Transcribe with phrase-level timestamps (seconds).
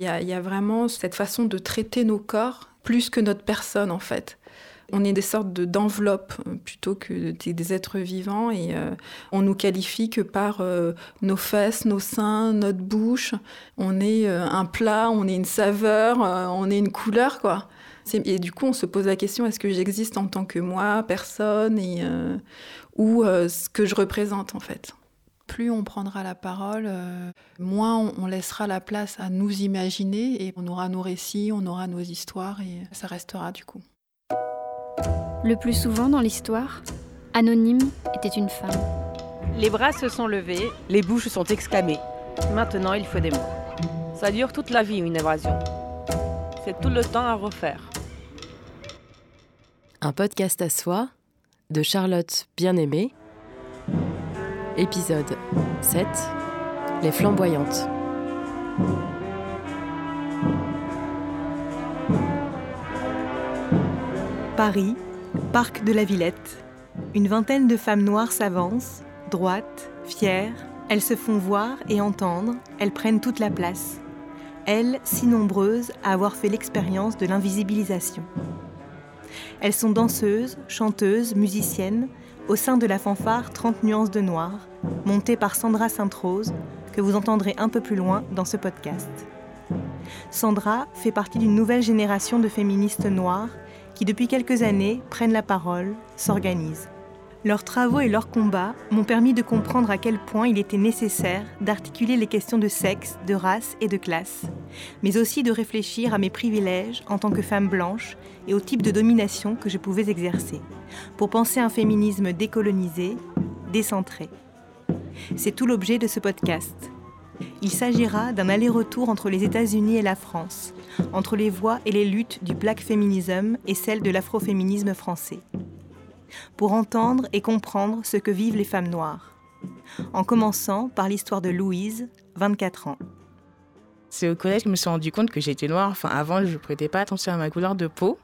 [0.00, 4.00] Il y, a, vraiment cette façon de traiter nos corps plus que notre personne en
[4.00, 4.38] fait.
[4.92, 8.90] On est des sortes d'enveloppes euh, plutôt que des, êtres vivants et euh,
[9.30, 13.36] on nous qualifie que par euh, nos fesses, nos seins, notre bouche.
[13.78, 17.68] On est un plat, on est une saveur, on est une couleur quoi.
[18.12, 21.04] Et du coup, on se pose la question est-ce que j'existe en tant que moi,
[21.06, 22.02] personne, et,
[22.96, 24.92] ou ce que je représente en fait?
[25.46, 30.52] Plus on prendra la parole, euh, moins on, laissera la place à nous imaginer et
[30.56, 33.80] on aura nos récits, on aura nos histoires et ça restera du coup.
[35.44, 36.82] Le plus souvent dans l'histoire,
[37.34, 38.80] Anonyme était une femme.
[39.56, 42.00] Les bras se sont levés, les bouches sont exclamées.
[42.54, 43.36] Maintenant, il faut des mots.
[44.18, 45.58] Ça dure toute la vie, une évasion.
[46.64, 47.90] C'est tout le temps à refaire.
[50.00, 51.08] Un podcast à soi
[51.70, 53.12] de Charlotte Bien-Aimée
[54.76, 55.36] Épisode
[55.82, 56.04] 7
[57.04, 57.88] Les flamboyantes.
[64.56, 64.96] Paris,
[65.52, 66.64] parc de la Villette.
[67.14, 70.66] Une vingtaine de femmes noires s'avancent, droites, fières.
[70.88, 74.00] Elles se font voir et entendre, elles prennent toute la place.
[74.66, 78.24] Elles, si nombreuses à avoir fait l'expérience de l'invisibilisation.
[79.60, 82.08] Elles sont danseuses, chanteuses, musiciennes,
[82.48, 84.52] au sein de la fanfare 30 nuances de noir,
[85.04, 86.52] montée par Sandra Sainte-Rose,
[86.92, 89.10] que vous entendrez un peu plus loin dans ce podcast.
[90.30, 93.48] Sandra fait partie d'une nouvelle génération de féministes noires
[93.94, 96.88] qui depuis quelques années prennent la parole, s'organisent.
[97.44, 101.44] Leurs travaux et leurs combats m'ont permis de comprendre à quel point il était nécessaire
[101.60, 104.44] d'articuler les questions de sexe, de race et de classe,
[105.02, 108.16] mais aussi de réfléchir à mes privilèges en tant que femme blanche
[108.48, 110.62] et au type de domination que je pouvais exercer,
[111.18, 113.14] pour penser un féminisme décolonisé,
[113.70, 114.30] décentré.
[115.36, 116.90] C'est tout l'objet de ce podcast.
[117.60, 120.72] Il s'agira d'un aller-retour entre les États-Unis et la France,
[121.12, 125.40] entre les voix et les luttes du black feminism et celles de l'afroféminisme français
[126.56, 129.34] pour entendre et comprendre ce que vivent les femmes noires.
[130.12, 132.98] En commençant par l'histoire de Louise, 24 ans.
[134.10, 135.90] C'est au collège que je me suis rendu compte que j'étais noire.
[135.90, 138.18] Enfin, avant, je ne prêtais pas attention à ma couleur de peau.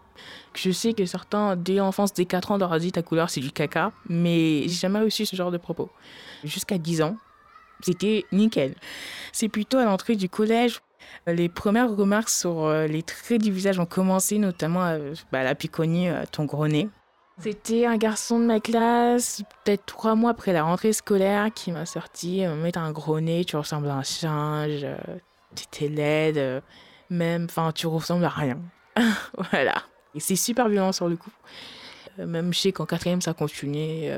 [0.54, 3.50] Je sais que certains, dès l'enfance, dès 4 ans, leur dit ta couleur c'est du
[3.50, 5.91] caca, mais j'ai jamais reçu ce genre de propos.
[6.44, 7.16] Jusqu'à 10 ans,
[7.81, 8.75] c'était nickel.
[9.32, 10.81] C'est plutôt à l'entrée du collège
[11.26, 15.54] les premières remarques sur euh, les traits du visage ont commencé, notamment euh, bah, la
[15.54, 16.88] piconie, euh, ton gros nez.
[17.43, 21.87] C'était un garçon de ma classe, peut-être trois mois après la rentrée scolaire, qui m'a
[21.87, 24.97] sorti euh, Mais t'as un gros nez, tu ressembles à un singe, euh,
[25.71, 26.61] t'es laide, euh,
[27.09, 28.59] même, enfin, tu ressembles à rien.
[29.53, 29.83] voilà.
[30.15, 31.31] Et c'est super violent sur le coup.
[32.19, 34.12] Même je sais qu'en quatrième, ça continuait.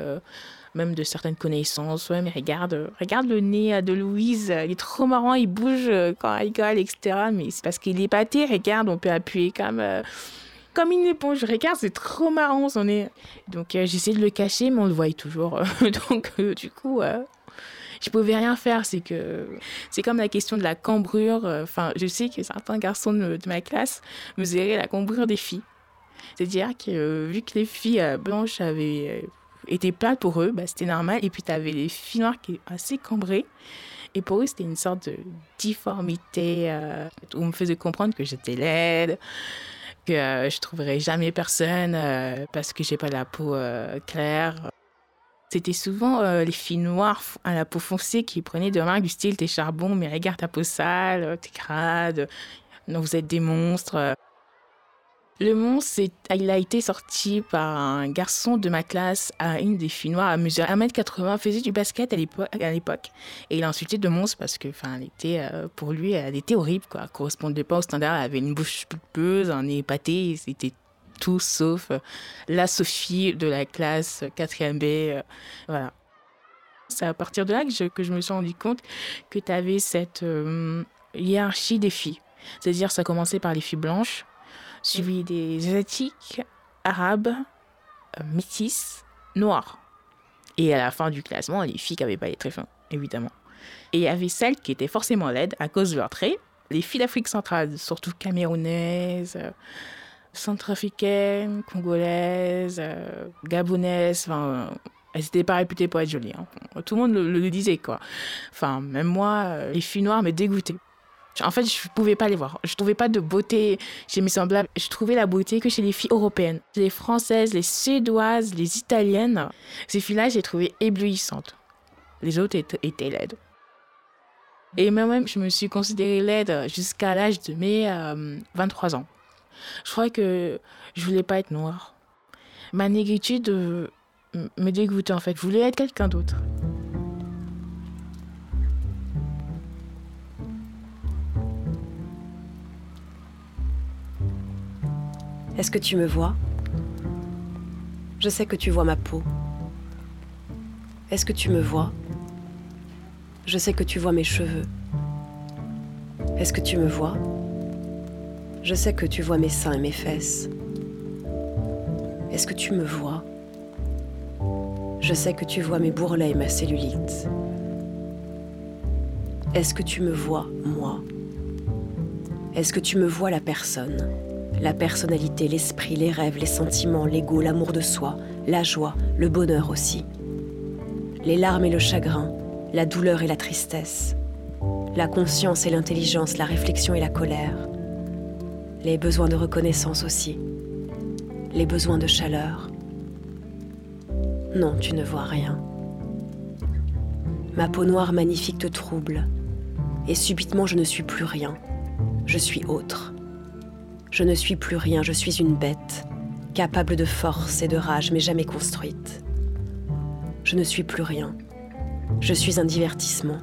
[0.74, 2.08] même de certaines connaissances.
[2.10, 5.88] Ouais, mais regarde, regarde le nez de Louise, il est trop marrant, il bouge
[6.18, 7.28] quand il rigole, etc.
[7.32, 9.80] Mais c'est parce qu'il est pâté, regarde, on peut appuyer comme
[10.74, 11.44] comme une éponge.
[11.44, 13.08] Regarde, c'est trop marrant son nez.
[13.48, 15.60] Donc euh, j'essaie de le cacher, mais on le voyait toujours.
[16.08, 17.22] Donc euh, du coup, euh,
[18.00, 18.86] je pouvais rien faire.
[18.86, 19.46] C'est que
[19.90, 21.44] c'est comme la question de la cambrure.
[21.44, 24.00] Enfin, je sais que certains garçons de, ma classe
[24.36, 25.62] mesuraient la cambrure des filles.
[26.36, 29.28] C'est-à-dire que vu que les filles blanches avaient
[29.68, 31.20] été plates pour eux, bah, c'était normal.
[31.22, 33.44] Et puis tu avais les filles noires qui étaient assez cambrées.
[34.14, 35.16] Et pour eux, c'était une sorte de
[35.58, 36.70] difformité
[37.34, 39.18] où on me faisait comprendre que j'étais laide,
[40.06, 44.70] que euh, je trouverai jamais personne euh, parce que j'ai pas la peau euh, claire.
[45.50, 49.36] C'était souvent les filles noires à la peau foncée qui prenaient de remarques du style
[49.36, 52.26] t'es charbon, mais regarde ta peau sale, t'es crade,
[52.88, 54.14] non, vous êtes des monstres.
[55.42, 59.88] Le monstre, il a été sorti par un garçon de ma classe à une des
[59.88, 63.10] filles noires à mesure 1m80, faisait du basket à l'époque.
[63.50, 66.84] Et il a insulté de monstre parce que, enfin, euh, pour lui, elle était horrible,
[66.88, 67.08] quoi.
[67.08, 68.14] Correspondait pas au standard.
[68.14, 70.36] Elle avait une bouche pulpeuse, un nez épaté.
[70.36, 70.70] C'était
[71.20, 71.98] tout sauf euh,
[72.46, 74.84] la Sophie de la classe 4e B.
[74.84, 75.22] Euh,
[75.66, 75.92] voilà.
[76.86, 78.78] C'est à partir de là que je, que je me suis rendu compte
[79.28, 80.24] que tu avais cette
[81.16, 82.20] hiérarchie des filles.
[82.60, 84.24] C'est-à-dire, ça commençait par les filles blanches
[84.82, 86.42] suivi des asiatiques,
[86.84, 89.04] arabes, euh, métis,
[89.36, 89.78] noirs.
[90.58, 93.30] Et à la fin du classement, les filles qui n'avaient pas les traits fins, évidemment.
[93.92, 96.38] Et il y avait celles qui étaient forcément laides à cause de leurs traits.
[96.70, 99.50] Les filles d'Afrique centrale, surtout camerounaises, euh,
[100.32, 104.70] centrafricaines, congolaises, euh, gabonaises, enfin,
[105.14, 106.32] elles n'étaient pas réputées pour être jolies.
[106.36, 106.82] Hein.
[106.82, 108.00] Tout le monde le, le, disait, quoi.
[108.50, 110.76] Enfin, même moi, les filles noires me dégoûtaient.
[111.40, 112.60] En fait, je ne pouvais pas les voir.
[112.62, 114.68] Je ne trouvais pas de beauté chez mes semblables.
[114.76, 116.60] Je trouvais la beauté que chez les filles européennes.
[116.76, 119.48] Les françaises, les suédoises, les italiennes.
[119.88, 121.56] Ces filles-là, j'ai trouvé éblouissantes.
[122.20, 123.34] Les autres étaient laides.
[124.76, 127.86] Et moi-même, je me suis considérée laide jusqu'à l'âge de mes
[128.54, 129.06] 23 ans.
[129.84, 130.60] Je crois que
[130.94, 131.94] je voulais pas être noire.
[132.72, 133.88] Ma négritude euh,
[134.56, 135.36] me dégoûtait en fait.
[135.36, 136.36] Je voulais être quelqu'un d'autre.
[145.58, 146.34] Est-ce que tu me vois
[148.20, 149.22] Je sais que tu vois ma peau.
[151.10, 151.92] Est-ce que tu me vois
[153.44, 154.64] Je sais que tu vois mes cheveux.
[156.38, 157.18] Est-ce que tu me vois
[158.62, 160.48] Je sais que tu vois mes seins et mes fesses.
[162.30, 163.22] Est-ce que tu me vois
[165.00, 167.28] Je sais que tu vois mes bourrelets et ma cellulite.
[169.54, 170.98] Est-ce que tu me vois, moi
[172.54, 173.98] Est-ce que tu me vois la personne
[174.62, 178.16] La personnalité, l'esprit, les rêves, les sentiments, l'ego, l'amour de soi,
[178.46, 180.06] la joie, le bonheur aussi.
[181.22, 182.32] Les larmes et le chagrin,
[182.72, 184.16] la douleur et la tristesse,
[184.96, 187.68] la conscience et l'intelligence, la réflexion et la colère,
[188.82, 190.38] les besoins de reconnaissance aussi
[191.54, 192.70] les besoins de chaleur.
[194.54, 195.60] Non, tu ne vois rien.
[197.56, 199.28] Ma peau noire magnifique te trouble,
[200.08, 201.54] et subitement je ne suis plus rien.
[202.26, 203.11] Je suis autre.
[204.12, 206.04] Je ne suis plus rien, je suis une bête,
[206.52, 209.24] capable de force et de rage, mais jamais construite.
[210.44, 211.34] Je ne suis plus rien.
[212.20, 213.38] Je suis un divertissement,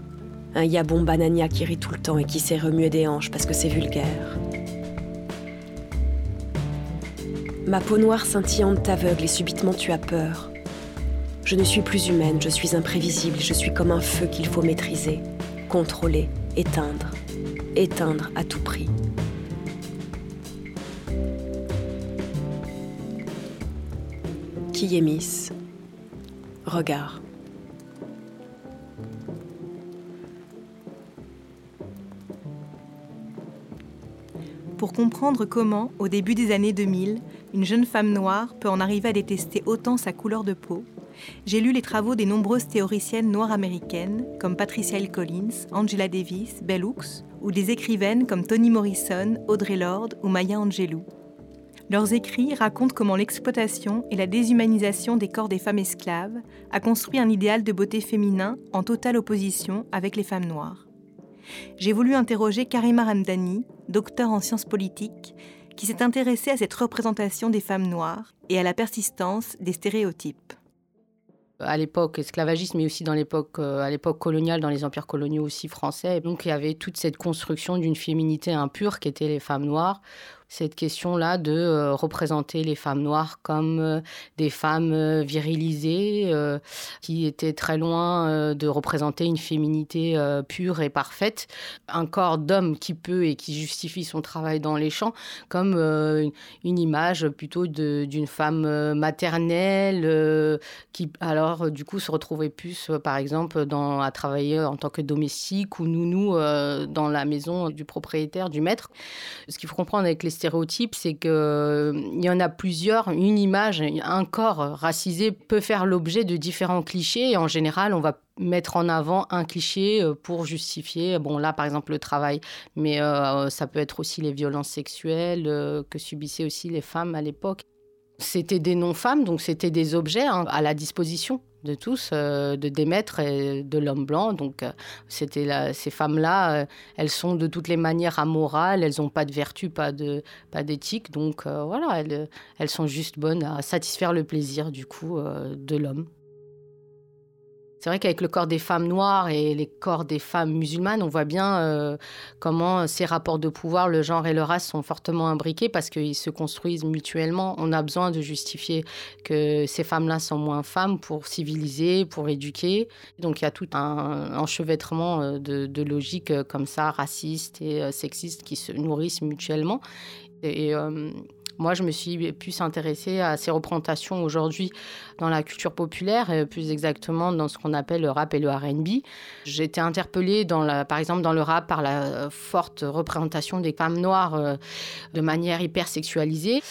[0.53, 3.47] un yabon banania qui rit tout le temps et qui sait remuer des hanches parce
[3.47, 4.37] que c'est vulgaire.
[7.65, 10.51] Ma peau noire scintillante t'aveugle et subitement tu as peur.
[11.45, 14.61] Je ne suis plus humaine, je suis imprévisible, je suis comme un feu qu'il faut
[14.61, 15.19] maîtriser,
[15.67, 17.07] contrôler, éteindre,
[17.75, 18.87] éteindre à tout prix.
[24.97, 25.51] Miss
[26.65, 27.21] Regard.
[34.77, 37.21] Pour comprendre comment, au début des années 2000,
[37.53, 40.83] une jeune femme noire peut en arriver à détester autant sa couleur de peau,
[41.45, 46.63] j'ai lu les travaux des nombreuses théoriciennes noires américaines comme Patricia Hill Collins, Angela Davis,
[46.63, 51.03] Bell Hooks, ou des écrivaines comme Toni Morrison, Audre Lorde ou Maya Angelou.
[51.89, 56.37] Leurs écrits racontent comment l'exploitation et la déshumanisation des corps des femmes esclaves
[56.69, 60.85] a construit un idéal de beauté féminin en totale opposition avec les femmes noires.
[61.77, 65.33] J'ai voulu interroger Karima Ramdani, docteur en sciences politiques,
[65.75, 70.53] qui s'est intéressé à cette représentation des femmes noires et à la persistance des stéréotypes
[71.59, 75.43] à l'époque esclavagiste, mais aussi dans l'époque, euh, à l'époque coloniale, dans les empires coloniaux
[75.43, 76.21] aussi français.
[76.21, 80.01] Donc il y avait toute cette construction d'une féminité impure qui était les femmes noires,
[80.49, 84.01] cette question-là de euh, représenter les femmes noires comme euh,
[84.37, 85.99] des femmes euh, virilisées,
[87.01, 90.17] qui étaient très loin de représenter une féminité
[90.47, 91.47] pure et parfaite,
[91.87, 95.13] un corps d'homme qui peut et qui justifie son travail dans les champs,
[95.49, 100.59] comme une image plutôt d'une femme maternelle,
[100.91, 105.01] qui alors du coup se retrouvait plus, par exemple, dans, à travailler en tant que
[105.01, 108.89] domestique ou nounou dans la maison du propriétaire, du maître.
[109.47, 113.09] Ce qu'il faut comprendre avec les stéréotype, c'est qu'il euh, y en a plusieurs.
[113.09, 117.31] Une image, un corps racisé peut faire l'objet de différents clichés.
[117.31, 121.51] Et en général, on va mettre en avant un cliché euh, pour justifier, bon là
[121.51, 122.39] par exemple le travail,
[122.77, 125.43] mais euh, ça peut être aussi les violences sexuelles
[125.89, 127.63] que subissaient aussi les femmes à l'époque.
[128.17, 132.69] C'était des non-femmes, donc c'était des objets hein, à la disposition de tous, euh, de
[132.69, 134.33] Démètre et de l'homme blanc.
[134.33, 134.71] Donc, euh,
[135.07, 136.65] c'était ces femmes-là, euh,
[136.97, 140.63] elles sont de toutes les manières amorales, elles n'ont pas de vertu, pas de pas
[140.63, 141.11] d'éthique.
[141.11, 146.07] Donc, voilà, elles, elles sont juste bonnes à satisfaire le plaisir, du coup, de l'homme.
[147.79, 151.07] C'est vrai qu'avec le corps des femmes noires et les corps des femmes musulmanes, on
[151.07, 151.97] voit bien euh,
[152.39, 156.15] comment ces rapports de pouvoir, le genre et le race sont fortement imbriqués parce qu'ils
[156.15, 157.55] se construisent mutuellement.
[157.57, 158.83] On a besoin de justifier
[159.23, 162.89] que ces femmes-là sont moins femmes pour civiliser, pour éduquer.
[163.17, 167.89] Donc il y a tout un enchevêtrement euh, de, logiques euh, comme ça, racistes et
[167.93, 169.79] sexistes, qui se nourrissent mutuellement.
[170.43, 170.73] Et
[171.59, 174.71] moi, je me suis plus intéressée à ces représentations aujourd'hui
[175.17, 178.49] dans la culture populaire, et plus exactement dans ce qu'on appelle le rap et le
[178.49, 178.87] RB.
[179.43, 180.47] J'ai été interpellée,
[180.87, 184.55] par exemple, dans le rap par la forte représentation des femmes noires euh,
[185.13, 186.61] de manière hyper sexualisée.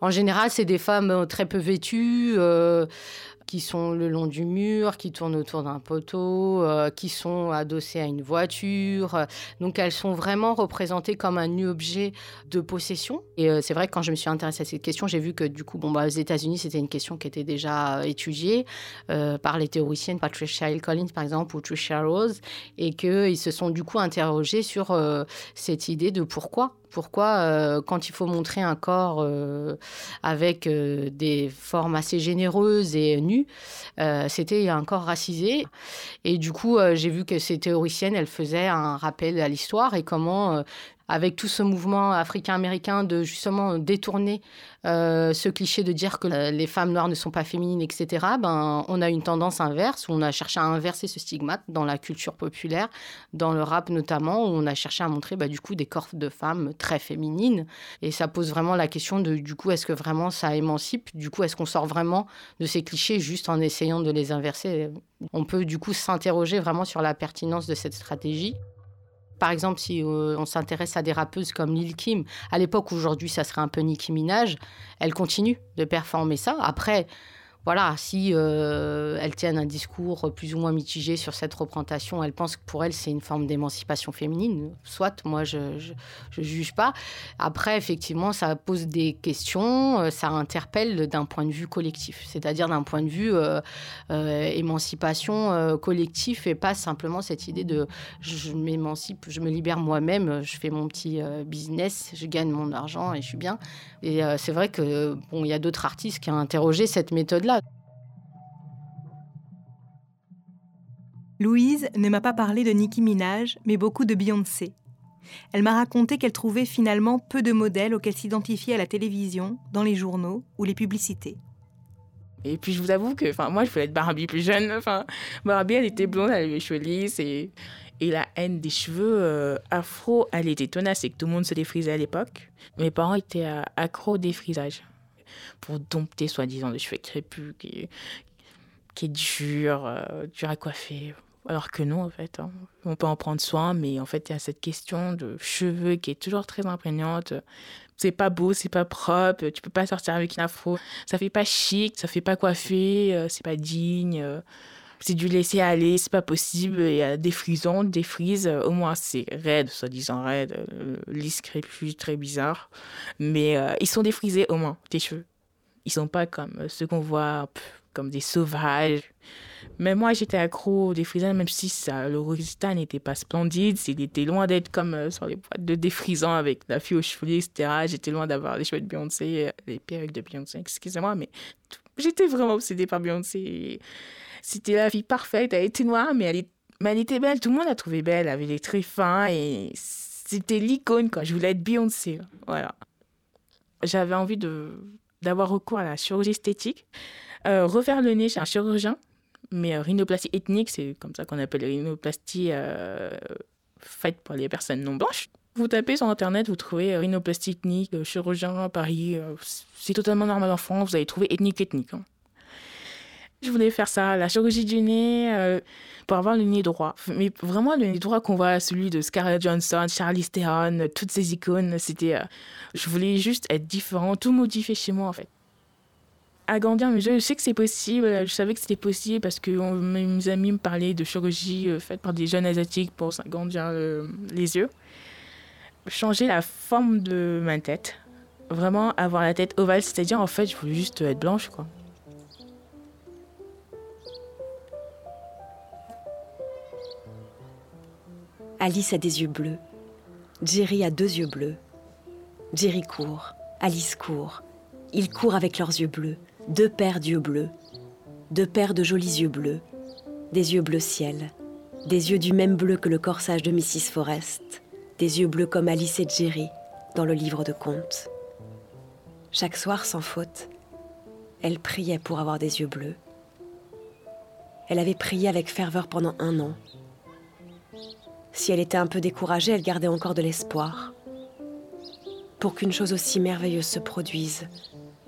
[0.00, 2.34] En général, c'est des femmes très peu vêtues.
[2.38, 2.86] Euh,
[3.48, 7.98] qui sont le long du mur, qui tournent autour d'un poteau, euh, qui sont adossées
[7.98, 9.26] à une voiture.
[9.58, 12.12] Donc elles sont vraiment représentées comme un objet
[12.50, 13.22] de possession.
[13.38, 15.32] Et euh, c'est vrai que quand je me suis intéressée à cette question, j'ai vu
[15.32, 18.66] que du coup, bon, bah, aux États-Unis, c'était une question qui était déjà étudiée
[19.42, 22.42] par les théoriciennes Patricia Hill Collins, par exemple, ou Tricia Rose,
[22.76, 24.94] et qu'ils se sont du coup interrogés sur
[25.54, 29.76] cette idée de pourquoi pourquoi, euh, quand il faut montrer un corps euh,
[30.22, 33.46] avec euh, des formes assez généreuses et nues,
[34.28, 35.66] c'était un corps racisé.
[36.24, 40.02] Et du coup, j'ai vu que ces théoriciennes, elles faisaient un rappel à l'histoire et
[40.02, 40.62] comment
[41.08, 44.42] avec tout ce mouvement africain-américain de justement détourner
[44.86, 48.84] euh, ce cliché de dire que les femmes noires ne sont pas féminines, etc., ben,
[48.88, 51.98] on a une tendance inverse, où on a cherché à inverser ce stigmate dans la
[51.98, 52.88] culture populaire,
[53.32, 56.08] dans le rap notamment, où on a cherché à montrer bah, du coup des corps
[56.12, 57.66] de femmes très féminines.
[58.02, 61.10] Et ça pose vraiment la question de du coup, est-ce que vraiment ça émancipe?
[61.14, 62.26] Du coup, est-ce qu'on sort vraiment
[62.60, 64.90] de ces clichés juste en essayant de les inverser?
[65.32, 68.54] On peut du coup s'interroger vraiment sur la pertinence de cette stratégie.
[69.38, 73.28] Par exemple, si euh, on s'intéresse à des rappeuses comme Lil Kim, à l'époque, aujourd'hui,
[73.28, 74.56] ça serait un peu Nicki Minaj,
[75.00, 76.56] elle continue de performer ça.
[76.60, 77.06] Après,
[77.64, 82.32] voilà, si euh, elles tiennent un discours plus ou moins mitigé sur cette représentation, elles
[82.32, 84.70] pensent que pour elles, c'est une forme d'émancipation féminine.
[84.84, 86.94] Soit, moi, je ne juge pas.
[87.38, 92.68] Après, effectivement, ça pose des questions, euh, ça interpelle d'un point de vue collectif, c'est-à-dire
[92.68, 93.60] d'un point de vue euh,
[94.08, 97.86] émancipation collectif et pas simplement cette idée de
[98.20, 103.12] je m'émancipe, je me libère moi-même, je fais mon petit business, je gagne mon argent
[103.12, 103.58] et je suis bien.
[104.02, 107.57] Et c'est vrai que bon, il y a d'autres artistes qui ont interrogé cette méthode-là.
[111.40, 114.72] Louise ne m'a pas parlé de Nicki Minaj, mais beaucoup de Beyoncé.
[115.52, 119.84] Elle m'a raconté qu'elle trouvait finalement peu de modèles auxquels s'identifier à la télévision, dans
[119.84, 121.36] les journaux ou les publicités.
[122.44, 124.72] Et puis je vous avoue que enfin moi je voulais être Barbie plus jeune.
[124.72, 125.04] Enfin
[125.44, 127.50] Barbie elle était blonde, elle avait les cheveux lisses et,
[128.00, 131.54] la haine des cheveux euh, afro, elle était tenace et que tout le monde se
[131.54, 132.50] défrisait à l'époque.
[132.78, 134.84] Mes parents étaient accros au défrisage
[135.60, 137.88] pour dompter soi-disant des cheveux crépus qui,
[138.94, 141.14] qui est dur, euh, dur à coiffer.
[141.48, 142.50] Alors que non, en fait, hein.
[142.84, 145.96] on peut en prendre soin, mais en fait, il y a cette question de cheveux
[145.96, 147.32] qui est toujours très imprégnante.
[147.96, 150.78] C'est pas beau, c'est pas propre, tu peux pas sortir avec une afro.
[151.06, 154.20] Ça fait pas chic, ça fait pas coiffer, euh, c'est pas digne.
[154.20, 154.40] Euh.
[155.00, 156.82] c'est du laisser aller, c'est pas possible.
[156.82, 160.66] Il y a des frisons, des frises, au moins c'est raide, soi-disant raide,
[161.06, 162.68] lisse crépus, très bizarre.
[163.18, 165.24] Mais ils sont défrisés au moins, tes cheveux.
[165.86, 167.48] Ils sont pas comme ceux qu'on voit
[167.92, 169.02] comme des sauvages.
[169.78, 173.78] Mais moi, j'étais accro au défrisant, même si ça, le résultat n'était pas splendide.
[173.86, 177.02] Il était loin d'être comme euh, sur les boîtes de défrisant avec la fille aux
[177.02, 177.86] cheveux, etc.
[177.86, 181.28] J'étais loin d'avoir les cheveux de Beyoncé, euh, les perruques de Beyoncé, excusez-moi, mais
[181.96, 183.80] j'étais vraiment obsédée par Beyoncé.
[184.42, 185.52] C'était la fille parfaite.
[185.52, 186.24] Elle était noire, mais
[186.80, 187.40] elle, était belle.
[187.40, 188.26] Tout le monde la trouvait belle.
[188.26, 191.24] Elle avait des traits fins et c'était l'icône, quoi.
[191.24, 192.18] Je voulais être Beyoncé.
[192.46, 192.74] Voilà.
[193.82, 194.72] J'avais envie de
[195.22, 196.86] d'avoir recours à la chirurgie esthétique.
[197.48, 198.98] Euh, refaire le nez chez un chirurgien,
[199.50, 203.10] mais euh, rhinoplastie ethnique, c'est comme ça qu'on appelle rhinoplastie euh,
[203.80, 205.30] faite pour les personnes non blanches.
[205.54, 209.18] Vous tapez sur Internet, vous trouvez rhinoplastie ethnique, chirurgien à Paris.
[209.76, 211.94] c'est totalement normal en France, vous allez trouver ethnique ethnique.
[211.94, 212.04] Hein.
[213.40, 215.60] Je voulais faire ça, la chirurgie du nez,
[216.06, 216.94] pour avoir le nez droit.
[217.08, 221.32] Mais vraiment, le nez droit qu'on voit, celui de Scarlett Johansson, Charlize Theron, toutes ces
[221.32, 222.20] icônes, c'était.
[222.74, 225.28] je voulais juste être différent, tout modifier chez moi en fait
[226.48, 227.14] agrandir mes yeux.
[227.14, 228.26] Je sais que c'est possible.
[228.26, 232.00] Je savais que c'était possible parce que mes amis me parlaient de chirurgie euh, faite
[232.00, 234.68] par des jeunes asiatiques pour s'agrandir euh, les yeux.
[235.86, 237.96] Changer la forme de ma tête.
[238.50, 241.50] Vraiment avoir la tête ovale, c'est-à-dire en fait, je voulais juste être blanche.
[248.58, 249.58] Alice a des yeux bleus.
[250.42, 251.56] Jerry a deux yeux bleus.
[252.54, 253.34] Jerry court.
[253.60, 254.42] Alice court.
[254.94, 256.16] Ils courent avec leurs yeux bleus
[256.48, 257.50] deux paires d'yeux bleus,
[258.30, 259.60] deux paires de jolis yeux bleus,
[260.32, 261.30] des yeux bleu ciel,
[261.86, 263.90] des yeux du même bleu que le corsage de Mrs.
[263.92, 264.62] Forrest,
[264.98, 266.48] des yeux bleus comme Alice et Jerry
[266.94, 268.08] dans le livre de contes.
[269.30, 270.48] Chaque soir, sans faute,
[271.42, 272.96] elle priait pour avoir des yeux bleus.
[274.68, 276.54] Elle avait prié avec ferveur pendant un an.
[278.32, 280.94] Si elle était un peu découragée, elle gardait encore de l'espoir.
[282.38, 284.46] Pour qu'une chose aussi merveilleuse se produise,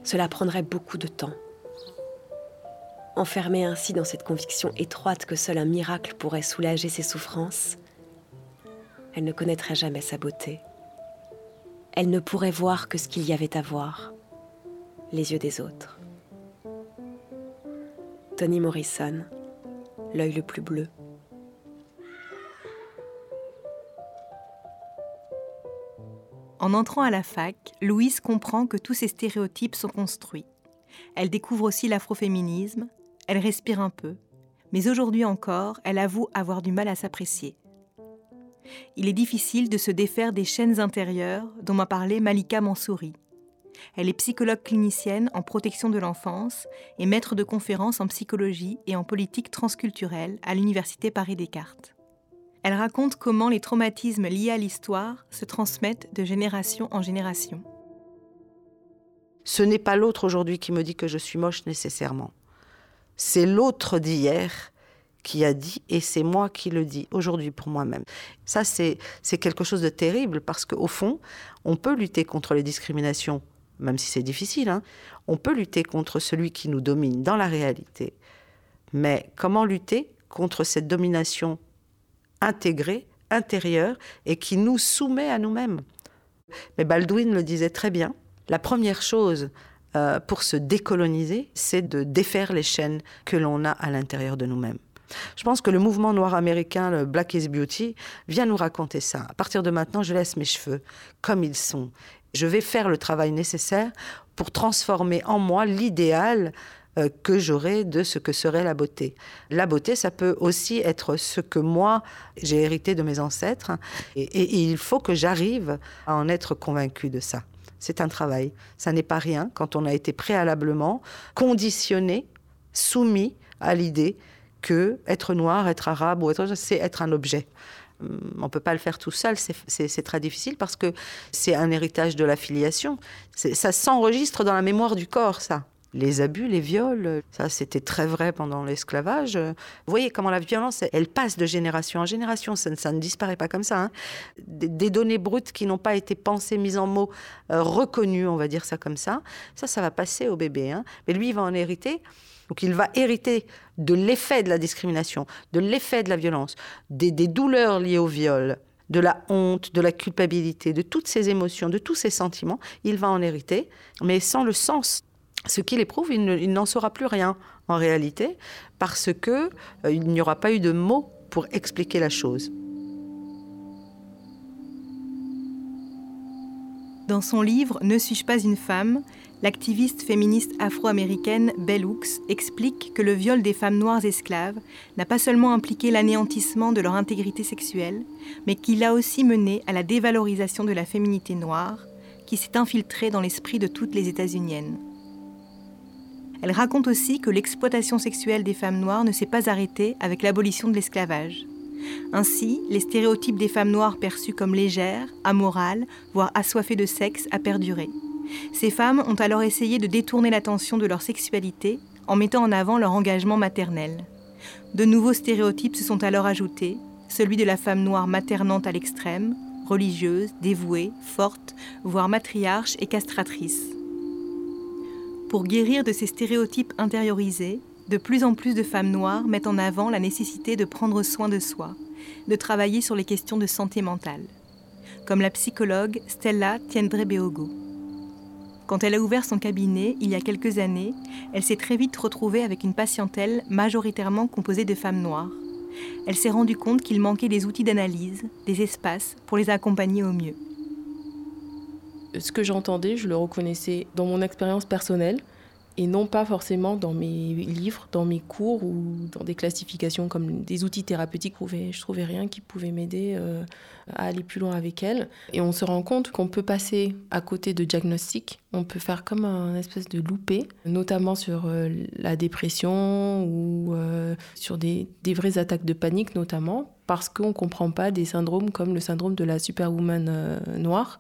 [0.03, 1.35] cela prendrait beaucoup de temps.
[3.17, 7.77] Enfermée ainsi dans cette conviction étroite que seul un miracle pourrait soulager ses souffrances,
[9.15, 10.61] elle ne connaîtrait jamais sa beauté.
[11.93, 14.13] Elle ne pourrait voir que ce qu'il y avait à voir,
[15.13, 15.99] les yeux des autres.
[18.37, 19.25] Toni Morrison,
[20.15, 20.87] l'œil le plus bleu.
[26.61, 30.45] En entrant à la fac, Louise comprend que tous ces stéréotypes sont construits.
[31.17, 32.87] Elle découvre aussi l'afroféminisme,
[33.27, 34.17] elle respire un peu,
[34.71, 37.57] mais aujourd'hui encore, elle avoue avoir du mal à s'apprécier.
[38.97, 43.15] Il est difficile de se défaire des chaînes intérieures dont m'a parlé Malika Mansouri.
[43.97, 48.97] Elle est psychologue clinicienne en protection de l'enfance et maître de conférences en psychologie et
[48.97, 51.95] en politique transculturelle à l'Université Paris-Descartes.
[52.63, 57.63] Elle raconte comment les traumatismes liés à l'histoire se transmettent de génération en génération.
[59.45, 62.33] Ce n'est pas l'autre aujourd'hui qui me dit que je suis moche nécessairement.
[63.17, 64.73] C'est l'autre d'hier
[65.23, 68.05] qui a dit et c'est moi qui le dis aujourd'hui pour moi-même.
[68.45, 68.99] Ça, c'est
[69.39, 71.19] quelque chose de terrible parce qu'au fond,
[71.65, 73.43] on peut lutter contre les discriminations,
[73.79, 74.69] même si c'est difficile.
[74.69, 74.83] Hein.
[75.27, 78.15] On peut lutter contre celui qui nous domine dans la réalité.
[78.93, 81.59] Mais comment lutter contre cette domination
[82.41, 85.81] intégrée, intérieure, et qui nous soumet à nous-mêmes
[86.79, 88.15] Mais Baldwin le disait très bien.
[88.49, 89.51] La première chose
[89.97, 94.47] euh, pour se décoloniser, c'est de défaire les chaînes que l'on a à l'intérieur de
[94.47, 94.79] nous-mêmes.
[95.37, 97.95] Je pense que le mouvement noir américain, le Black is Beauty,
[98.29, 99.27] vient nous raconter ça.
[99.29, 100.83] À partir de maintenant, je laisse mes cheveux
[101.21, 101.91] comme ils sont.
[102.35, 103.91] Je vais faire le travail nécessaire
[104.37, 106.53] pour transformer en moi l'idéal
[107.23, 109.15] que j'aurai de ce que serait la beauté.
[109.51, 112.03] La beauté, ça peut aussi être ce que moi,
[112.43, 113.73] j'ai hérité de mes ancêtres.
[114.17, 117.45] Et, il faut que j'arrive à en être convaincu de ça.
[117.79, 118.53] C'est un travail.
[118.77, 121.01] Ça n'est pas rien quand on a été préalablement
[121.35, 122.27] conditionné,
[122.73, 124.17] soumis à l'idée
[124.61, 127.47] que être noir, être arabe ou être c'est être un objet.
[128.03, 130.93] Hum, on peut pas le faire tout seul, c'est très difficile parce que
[131.33, 132.99] c'est un héritage de la filiation.
[133.35, 138.07] Ça s'enregistre dans la mémoire du corps, ça les abus, les viols, ça c'était très
[138.07, 139.37] vrai pendant l'esclavage.
[139.37, 139.55] Vous
[139.91, 143.63] voyez comment la violence, elle passe de génération en génération, ça, ne disparaît pas comme
[143.63, 143.85] ça.
[143.85, 143.91] Hein.
[144.47, 147.11] Des, données brutes qui n'ont pas été pensées, mises en mots,
[147.51, 149.23] euh, reconnues, on va dire ça comme ça,
[149.55, 150.73] ça, ça va passer au bébé.
[150.73, 150.85] Hein.
[151.07, 152.03] Mais lui, il va en hériter.
[152.49, 153.47] Donc il va hériter
[153.79, 156.57] de l'effet de la discrimination, de l'effet de la violence,
[156.91, 158.59] des, des douleurs liées au viol,
[158.91, 162.97] de la honte, de la culpabilité, de toutes ces émotions, de tous ces sentiments, il
[162.97, 163.69] va en hériter,
[164.03, 165.05] mais sans le sens
[165.47, 167.37] ce qu'il éprouve, il n'en saura plus rien
[167.69, 168.37] en réalité,
[168.79, 169.51] parce que
[169.85, 172.53] euh, il n'y aura pas eu de mots pour expliquer la chose.
[177.09, 179.03] Dans son livre Ne suis-je pas une femme
[179.43, 184.61] l'activiste féministe afro-américaine Bell Hooks explique que le viol des femmes noires esclaves
[184.99, 188.03] n'a pas seulement impliqué l'anéantissement de leur intégrité sexuelle,
[188.47, 191.79] mais qu'il a aussi mené à la dévalorisation de la féminité noire,
[192.27, 194.90] qui s'est infiltrée dans l'esprit de toutes les États-Uniennes.
[196.43, 200.69] Elle raconte aussi que l'exploitation sexuelle des femmes noires ne s'est pas arrêtée avec l'abolition
[200.69, 201.45] de l'esclavage.
[202.13, 207.39] Ainsi, les stéréotypes des femmes noires perçues comme légères, amorales, voire assoiffées de sexe a
[207.39, 207.89] perduré.
[208.53, 212.79] Ces femmes ont alors essayé de détourner l'attention de leur sexualité en mettant en avant
[212.79, 214.05] leur engagement maternel.
[214.75, 216.77] De nouveaux stéréotypes se sont alors ajoutés,
[217.09, 219.35] celui de la femme noire maternante à l'extrême,
[219.67, 223.80] religieuse, dévouée, forte, voire matriarche et castratrice.
[225.31, 229.59] Pour guérir de ces stéréotypes intériorisés, de plus en plus de femmes noires mettent en
[229.59, 231.77] avant la nécessité de prendre soin de soi,
[232.27, 234.25] de travailler sur les questions de santé mentale,
[235.07, 237.49] comme la psychologue Stella Tiendre-Beogo.
[238.67, 240.95] Quand elle a ouvert son cabinet il y a quelques années,
[241.33, 245.31] elle s'est très vite retrouvée avec une patientèle majoritairement composée de femmes noires.
[246.09, 250.13] Elle s'est rendue compte qu'il manquait des outils d'analyse, des espaces pour les accompagner au
[250.13, 250.35] mieux
[252.19, 255.19] ce que j'entendais, je le reconnaissais dans mon expérience personnelle
[255.77, 260.43] et non pas forcément dans mes livres, dans mes cours ou dans des classifications comme
[260.43, 261.37] des outils thérapeutiques.
[261.41, 263.45] Je trouvais rien qui pouvait m'aider euh,
[263.95, 265.09] à aller plus loin avec elle.
[265.33, 269.05] Et on se rend compte qu'on peut passer à côté de diagnostics, on peut faire
[269.05, 275.15] comme un espèce de loupé, notamment sur euh, la dépression ou euh, sur des, des
[275.15, 279.15] vraies attaques de panique notamment, parce qu'on ne comprend pas des syndromes comme le syndrome
[279.15, 280.99] de la superwoman noire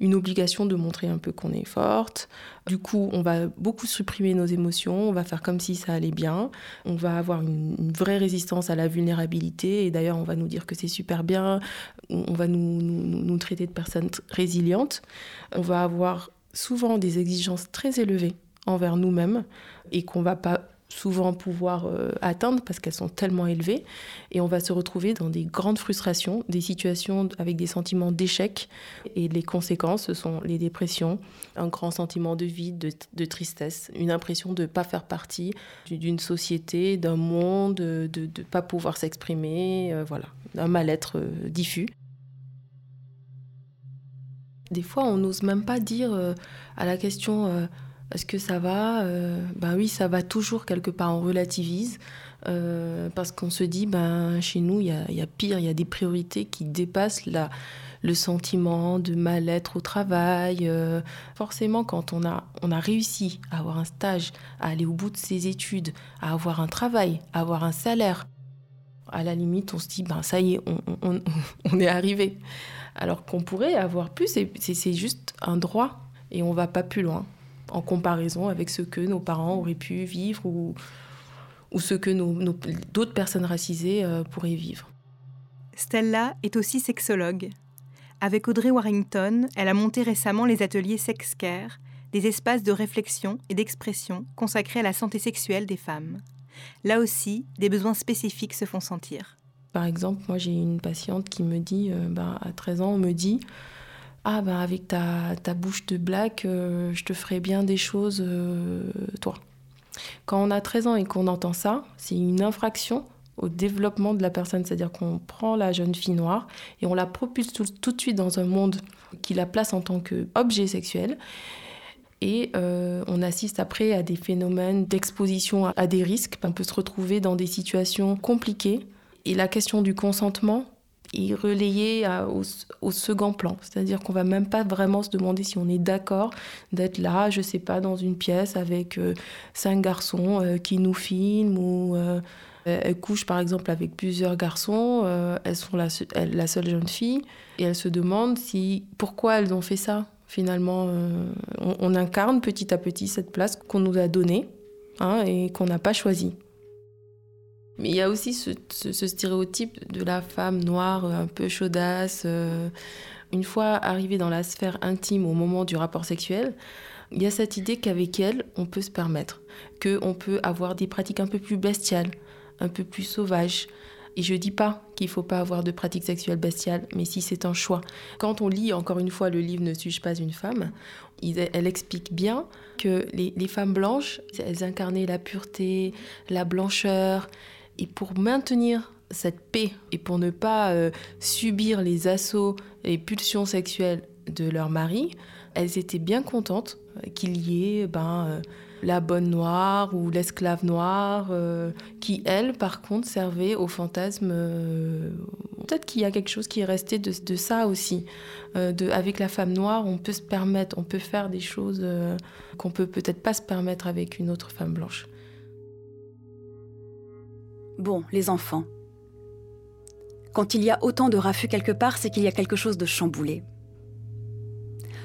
[0.00, 2.28] une obligation de montrer un peu qu'on est forte.
[2.66, 6.10] Du coup, on va beaucoup supprimer nos émotions, on va faire comme si ça allait
[6.10, 6.50] bien,
[6.84, 10.66] on va avoir une, vraie résistance à la vulnérabilité, et d'ailleurs, on va nous dire
[10.66, 11.60] que c'est super bien,
[12.10, 15.02] on va nous, nous, traiter de personnes résilientes,
[15.54, 18.34] on va avoir souvent des exigences très élevées
[18.66, 19.44] envers nous-mêmes
[19.92, 23.84] et qu'on va pas souvent pouvoir euh, atteindre parce qu'elles sont tellement élevées.
[24.30, 28.68] Et on va se retrouver dans des grandes frustrations, des situations avec des sentiments d'échec.
[29.16, 31.18] Et les conséquences, ce sont les dépressions,
[31.56, 35.52] un grand sentiment de vide, de, tristesse, une impression de ne pas faire partie
[35.90, 40.26] d'une société, d'un monde, de ne pas pouvoir s'exprimer, euh, voilà,
[40.56, 41.88] un mal-être euh, diffus.
[44.70, 46.34] Des fois, on n'ose même pas dire
[46.76, 47.68] à la question
[48.14, 49.04] est-ce que ça va
[49.56, 51.14] Ben oui, ça va toujours quelque part.
[51.14, 51.98] On relativise
[52.46, 55.74] euh, parce qu'on se dit, ben chez nous, il y a, pire, il y a
[55.74, 57.48] des priorités qui dépassent la,
[58.02, 60.68] le sentiment de mal-être au travail.
[60.68, 61.00] Euh,
[61.34, 65.10] forcément, quand on a, on a réussi à avoir un stage, à aller au bout
[65.10, 68.26] de ses études, à avoir un travail, à avoir un salaire,
[69.10, 71.20] à la limite, on se dit, ben ça y est, on,
[71.64, 72.38] on est arrivé.
[72.94, 76.00] Alors qu'on pourrait avoir plus, c'est juste un droit
[76.30, 77.24] et on va pas plus loin
[77.74, 80.74] en comparaison avec ce que nos parents auraient pu vivre ou,
[81.72, 82.10] ou ce que
[82.92, 84.88] d'autres personnes racisées euh, pourraient vivre.
[85.76, 87.50] Stella est aussi sexologue.
[88.20, 91.80] Avec Audrey Warrington, elle a monté récemment les ateliers Sex Care,
[92.12, 96.18] des espaces de réflexion et d'expression consacrés à la santé sexuelle des femmes.
[96.84, 99.36] Là aussi, des besoins spécifiques se font sentir.
[99.72, 102.98] Par exemple, moi j'ai une patiente qui me dit, euh, bah, à 13 ans, on
[102.98, 103.40] me dit,
[104.24, 108.22] ah ben avec ta, ta bouche de black, euh, je te ferai bien des choses,
[108.26, 108.82] euh,
[109.20, 109.34] toi.
[110.24, 113.04] Quand on a 13 ans et qu'on entend ça, c'est une infraction
[113.36, 116.46] au développement de la personne, c'est-à-dire qu'on prend la jeune fille noire
[116.80, 118.76] et on la propulse tout, de suite dans un monde
[119.22, 121.18] qui la place en tant qu'objet sexuel.
[122.20, 126.38] Et euh, on assiste après à des phénomènes d'exposition à des risques.
[126.42, 128.86] On peut se retrouver dans des situations compliquées.
[129.26, 130.64] Et la question du consentement,
[131.16, 132.06] est relayé
[132.80, 133.56] au, second plan.
[133.60, 136.30] C'est-à-dire qu'on va même pas vraiment se demander si on est d'accord
[136.72, 139.14] d'être là, je sais pas, dans une pièce avec euh,
[139.52, 142.20] cinq garçons euh, qui nous filment ou euh,
[142.64, 145.04] elles couchent par exemple avec plusieurs garçons,
[145.44, 147.20] elles sont la, la, seule jeune fille
[147.58, 150.06] et elles se demandent si pourquoi elles ont fait ça.
[150.26, 150.88] Finalement,
[151.60, 154.48] on, incarne petit à petit cette place qu'on nous a donnée
[154.98, 156.36] hein, et qu'on n'a pas choisie.
[157.78, 158.52] Mais il y a aussi ce,
[158.92, 162.22] stéréotype de la femme noire, un peu chaudasse.
[162.24, 162.68] Euh,
[163.32, 166.54] une fois arrivée dans la sphère intime au moment du rapport sexuel,
[167.10, 169.42] il y a cette idée qu'avec elle, on peut se permettre,
[169.82, 172.10] qu'on peut avoir des pratiques un peu plus bestiales,
[172.60, 173.66] un peu plus sauvages.
[174.16, 177.44] Et je dis pas qu'il faut pas avoir de pratiques sexuelles bestiales, mais si c'est
[177.44, 177.80] un choix.
[178.18, 180.70] Quand on lit encore une fois le livre Ne suis-je pas une femme,
[181.20, 182.46] elle explique bien
[182.78, 185.92] que les femmes blanches, elles incarnaient la pureté,
[186.30, 187.28] la blancheur,
[187.78, 193.46] et pour maintenir cette paix et pour ne pas euh, subir les assauts, les pulsions
[193.46, 195.12] sexuelles de leur mari,
[195.54, 198.42] elles étaient bien contentes euh, qu'il y ait ben, euh,
[198.82, 201.32] la bonne noire ou l'esclave noire,
[202.00, 204.28] qui, elle, par contre, servait au fantasme.
[205.66, 208.04] Peut-être qu'il y a quelque chose qui est resté de, de ça aussi.
[208.54, 211.82] de, avec la femme noire, on peut se permettre, on peut faire des choses
[212.58, 215.06] qu'on peut peut-être pas se permettre avec une autre femme blanche.
[217.78, 218.64] Bon, les enfants.
[220.32, 222.78] Quand il y a autant de raffus quelque part, c'est qu'il y a quelque chose
[222.78, 223.42] de chamboulé.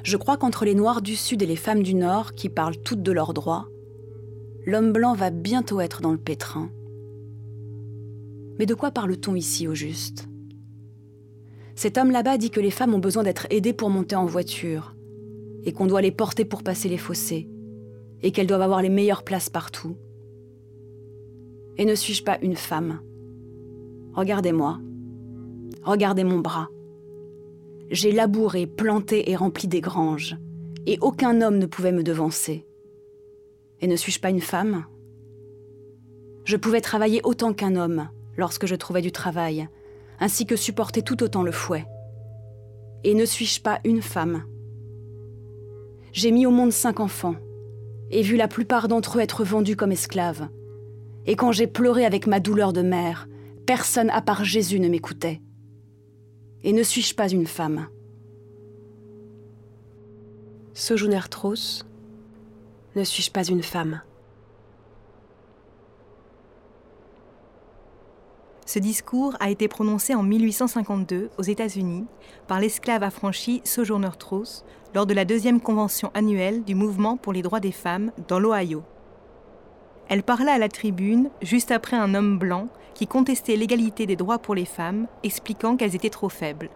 [0.03, 3.03] Je crois qu'entre les Noirs du Sud et les femmes du Nord, qui parlent toutes
[3.03, 3.67] de leurs droits,
[4.65, 6.69] l'homme blanc va bientôt être dans le pétrin.
[8.57, 10.27] Mais de quoi parle-t-on ici au juste?
[11.75, 14.95] Cet homme là-bas dit que les femmes ont besoin d'être aidées pour monter en voiture,
[15.63, 17.49] et qu'on doit les porter pour passer les fossés,
[18.21, 19.95] et qu'elles doivent avoir les meilleures places partout.
[21.79, 22.99] Et ne suis-je pas une femme?
[24.13, 24.79] Regardez-moi.
[25.81, 26.67] Regardez mon bras.
[27.89, 30.37] J'ai labouré, planté et rempli des granges,
[30.85, 32.67] et aucun homme ne pouvait me devancer.
[33.79, 34.87] Et ne suis-je pas une femme?
[36.43, 39.69] Je pouvais travailler autant qu'un homme lorsque je trouvais du travail,
[40.19, 41.85] ainsi que supporter tout autant le fouet.
[43.05, 44.43] Et ne suis-je pas une femme?
[46.11, 47.35] J'ai mis au monde cinq enfants,
[48.11, 50.49] et vu la plupart d'entre eux être vendus comme esclaves,
[51.29, 53.27] et quand j'ai pleuré avec ma douleur de mère,
[53.67, 55.43] personne à part Jésus ne m'écoutait.
[56.63, 57.87] Et ne suis-je pas une femme?
[60.73, 61.83] Sojourner Tros,
[62.95, 64.01] ne suis-je pas une femme?
[68.65, 72.07] Ce discours a été prononcé en 1852 aux États-Unis
[72.47, 74.65] par l'esclave affranchi Sojourner Truth
[74.95, 78.83] lors de la deuxième convention annuelle du mouvement pour les droits des femmes dans l'Ohio.
[80.09, 84.39] Elle parla à la tribune juste après un homme blanc qui contestait l'égalité des droits
[84.39, 86.69] pour les femmes, expliquant qu'elles étaient trop faibles.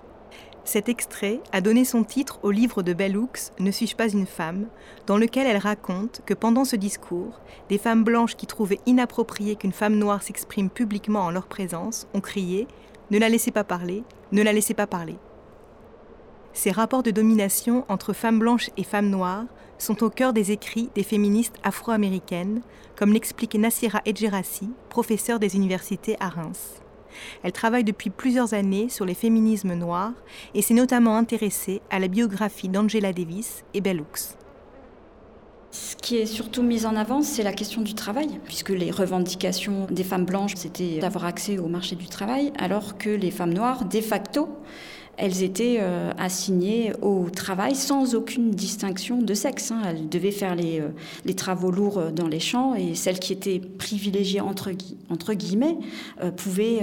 [0.65, 4.27] Cet extrait a donné son titre au livre de Bell Hooks, Ne suis-je pas une
[4.27, 4.67] femme,
[5.07, 9.73] dans lequel elle raconte que pendant ce discours, des femmes blanches qui trouvaient inapproprié qu'une
[9.73, 12.67] femme noire s'exprime publiquement en leur présence ont crié
[13.09, 15.17] Ne la laissez pas parler, ne la laissez pas parler.
[16.53, 19.45] Ces rapports de domination entre femmes blanches et femmes noires
[19.79, 22.61] sont au cœur des écrits des féministes afro-américaines,
[22.95, 26.81] comme l'explique Nassira Edgerassi, professeure des universités à Reims.
[27.43, 30.13] Elle travaille depuis plusieurs années sur les féminismes noirs
[30.53, 34.37] et s'est notamment intéressée à la biographie d'Angela Davis et Bell Hooks.
[35.71, 39.87] Ce qui est surtout mis en avant, c'est la question du travail, puisque les revendications
[39.89, 43.85] des femmes blanches, c'était d'avoir accès au marché du travail, alors que les femmes noires,
[43.85, 44.49] de facto,
[45.17, 49.71] elles étaient euh, assignées au travail sans aucune distinction de sexe.
[49.71, 49.81] Hein.
[49.85, 53.59] Elles devaient faire les, euh, travaux lourds euh, dans les champs et celles qui étaient
[53.59, 54.71] privilégiées entre,
[55.33, 55.77] guillemets
[56.37, 56.81] pouvaient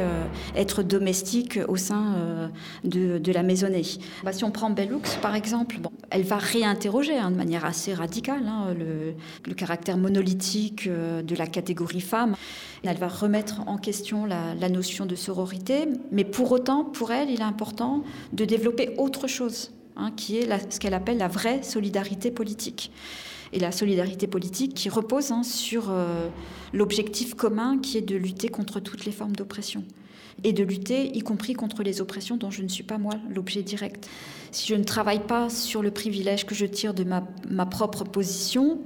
[0.56, 2.50] être domestiques au sein
[2.84, 3.82] de, la maisonnée.
[4.24, 5.78] Bah, si on prend Bellux par exemple,
[6.10, 12.00] elle va réinterroger hein, de manière assez radicale hein, le, caractère monolithique de la catégorie
[12.00, 12.34] femme.
[12.82, 17.40] Elle va remettre en question la notion de sororité, mais pour autant, pour elle, il
[17.40, 18.02] est important
[18.32, 22.90] de développer autre chose, hein, qui est ce qu'elle appelle la vraie solidarité politique.
[23.52, 26.28] Et la solidarité politique qui repose hein, sur euh,
[26.72, 29.84] l'objectif commun qui est de lutter contre toutes les formes d'oppression.
[30.42, 33.62] Et de lutter, y compris contre les oppressions dont je ne suis pas moi l'objet
[33.62, 34.08] direct.
[34.52, 38.80] Si je ne travaille pas sur le privilège que je tire de ma, propre position,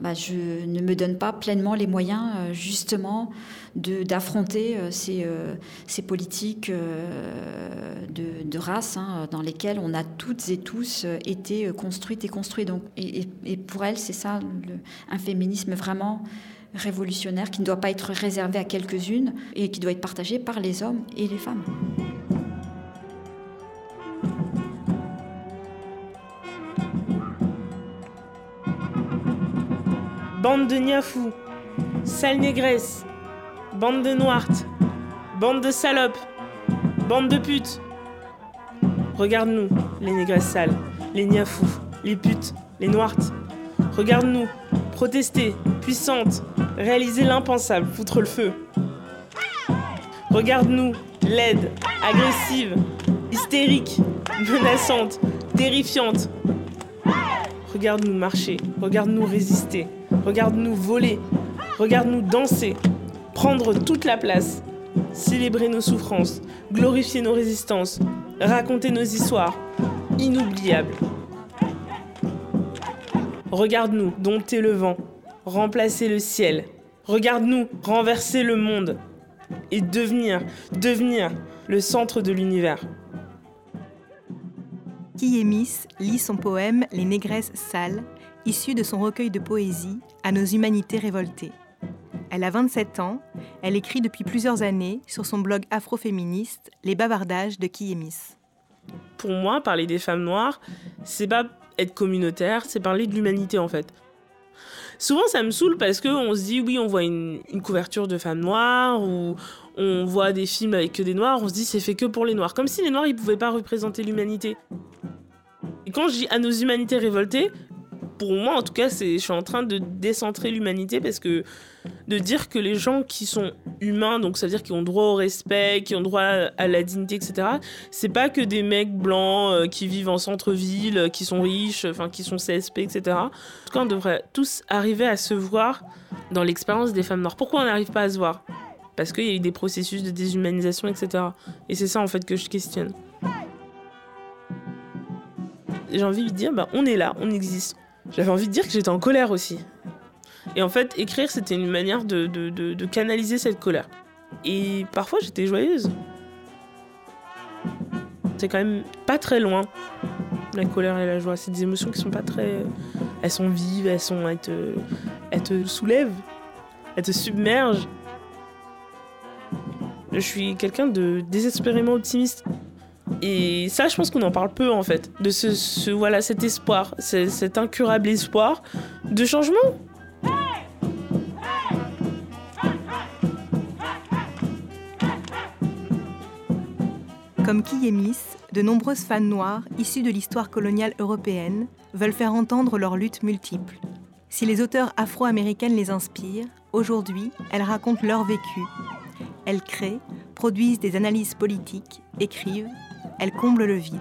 [0.00, 3.30] bah, je ne me donne pas pleinement les moyens euh, justement
[3.76, 5.54] d'affronter euh, ces, euh,
[5.86, 12.28] ces, politiques de, race hein, dans lesquelles on a toutes et tous été construites et
[12.28, 12.66] construits.
[12.96, 14.40] Et, pour elle, c'est ça
[15.10, 16.22] un féminisme vraiment
[16.74, 20.60] révolutionnaire qui ne doit pas être réservé à quelques-unes et qui doit être partagé par
[20.60, 21.62] les hommes et les femmes.
[30.42, 31.32] Bande de niafous,
[32.04, 33.06] sale négresse,
[33.80, 34.66] bande de noirtes,
[35.40, 36.18] bande de salopes,
[37.08, 37.80] bande de putes.
[39.14, 39.68] Regarde-nous,
[40.02, 40.76] les négresses sales,
[41.14, 43.32] les niafous, les putes, les noirtes.
[43.96, 44.46] Regarde-nous,
[45.04, 46.42] protester, puissante,
[46.78, 48.52] réaliser l'impensable, foutre le feu.
[50.30, 50.94] Regarde-nous,
[51.28, 51.70] laide,
[52.02, 52.74] agressive,
[53.30, 54.00] hystérique,
[54.50, 55.20] menaçante,
[55.58, 56.30] terrifiante.
[57.74, 59.88] Regarde-nous marcher, regarde-nous résister.
[60.24, 61.18] Regarde-nous voler,
[61.78, 62.74] regarde-nous danser,
[63.34, 64.62] prendre toute la place,
[65.12, 66.40] célébrer nos souffrances,
[66.72, 67.98] glorifier nos résistances,
[68.40, 69.54] raconter nos histoires,
[70.18, 70.94] inoubliables.
[73.54, 74.96] Regarde-nous dompter le vent,
[75.44, 76.64] remplacer le ciel.
[77.04, 78.98] Regarde-nous renverser le monde
[79.70, 81.30] et devenir, devenir
[81.68, 82.84] le centre de l'univers.
[85.16, 88.02] Kiemis lit son poème Les négresses sales
[88.44, 91.52] issue de son recueil de poésie À nos humanités révoltées.
[92.30, 93.22] Elle a 27 ans,
[93.62, 98.34] elle écrit depuis plusieurs années sur son blog afroféministe Les bavardages de Kiemis.
[99.16, 100.60] Pour moi, parler des femmes noires,
[101.04, 101.44] c'est pas
[101.78, 103.86] être communautaire, c'est parler de l'humanité en fait.
[104.98, 108.40] Souvent, ça me saoule parce qu'on se dit, oui, on voit une, couverture de femmes
[108.40, 109.36] noires ou
[109.76, 112.24] on voit des films avec que des noirs, on se dit, c'est fait que pour
[112.26, 112.54] les noirs.
[112.54, 114.56] Comme si les noirs, ils pouvaient pas représenter l'humanité.
[115.86, 117.50] Et quand je dis à nos humanités révoltées,
[118.18, 121.44] pour moi, en tout cas, je suis en train de décentrer l'humanité parce que
[122.08, 125.04] de dire que les gens qui sont humains, donc ça veut dire qui ont droit
[125.04, 127.48] au respect, qui ont droit à la dignité, etc.,
[127.90, 131.84] c'est pas que des mecs blancs euh, qui vivent en centre-ville, euh, qui sont riches,
[131.84, 133.16] enfin qui sont CSP, etc.
[133.16, 135.82] En tout cas, on devrait tous arriver à se voir
[136.30, 137.36] dans l'expérience des femmes noires.
[137.36, 138.44] Pourquoi on n'arrive pas à se voir?
[138.96, 141.24] Parce qu'il y a eu des processus de déshumanisation, etc.
[141.68, 142.92] Et c'est ça en fait que je questionne.
[145.92, 147.76] J'ai envie de dire, bah, on est là, on existe,
[148.10, 149.58] j'avais envie de dire que j'étais en colère aussi.
[150.56, 153.88] Et en fait, écrire, c'était une manière de, canaliser cette colère.
[154.44, 155.90] Et parfois, j'étais joyeuse.
[158.36, 159.62] C'est quand même pas très loin,
[160.54, 161.36] la colère et la joie.
[161.36, 162.58] C'est des émotions qui sont pas très.
[163.22, 164.28] Elles sont vives, elles, sont...
[164.28, 164.38] elles,
[165.30, 166.12] elles te soulèvent,
[166.96, 167.88] elles te submergent.
[170.12, 172.44] Je suis quelqu'un de désespérément optimiste.
[173.22, 176.94] Et ça, je pense qu'on en parle peu en fait, de ce, voilà cet espoir,
[176.98, 178.62] cet incurable espoir
[179.04, 179.54] de changement.
[187.44, 188.16] Comme Kiemis,
[188.52, 193.78] de nombreuses femmes noires issues de l'histoire coloniale européenne veulent faire entendre leurs luttes multiples.
[194.30, 198.62] Si les auteurs afro-américaines les inspirent, aujourd'hui, elles racontent leur vécu.
[199.44, 200.00] Elles créent,
[200.34, 202.70] produisent des analyses politiques, écrivent,
[203.18, 204.00] elles comblent le vide.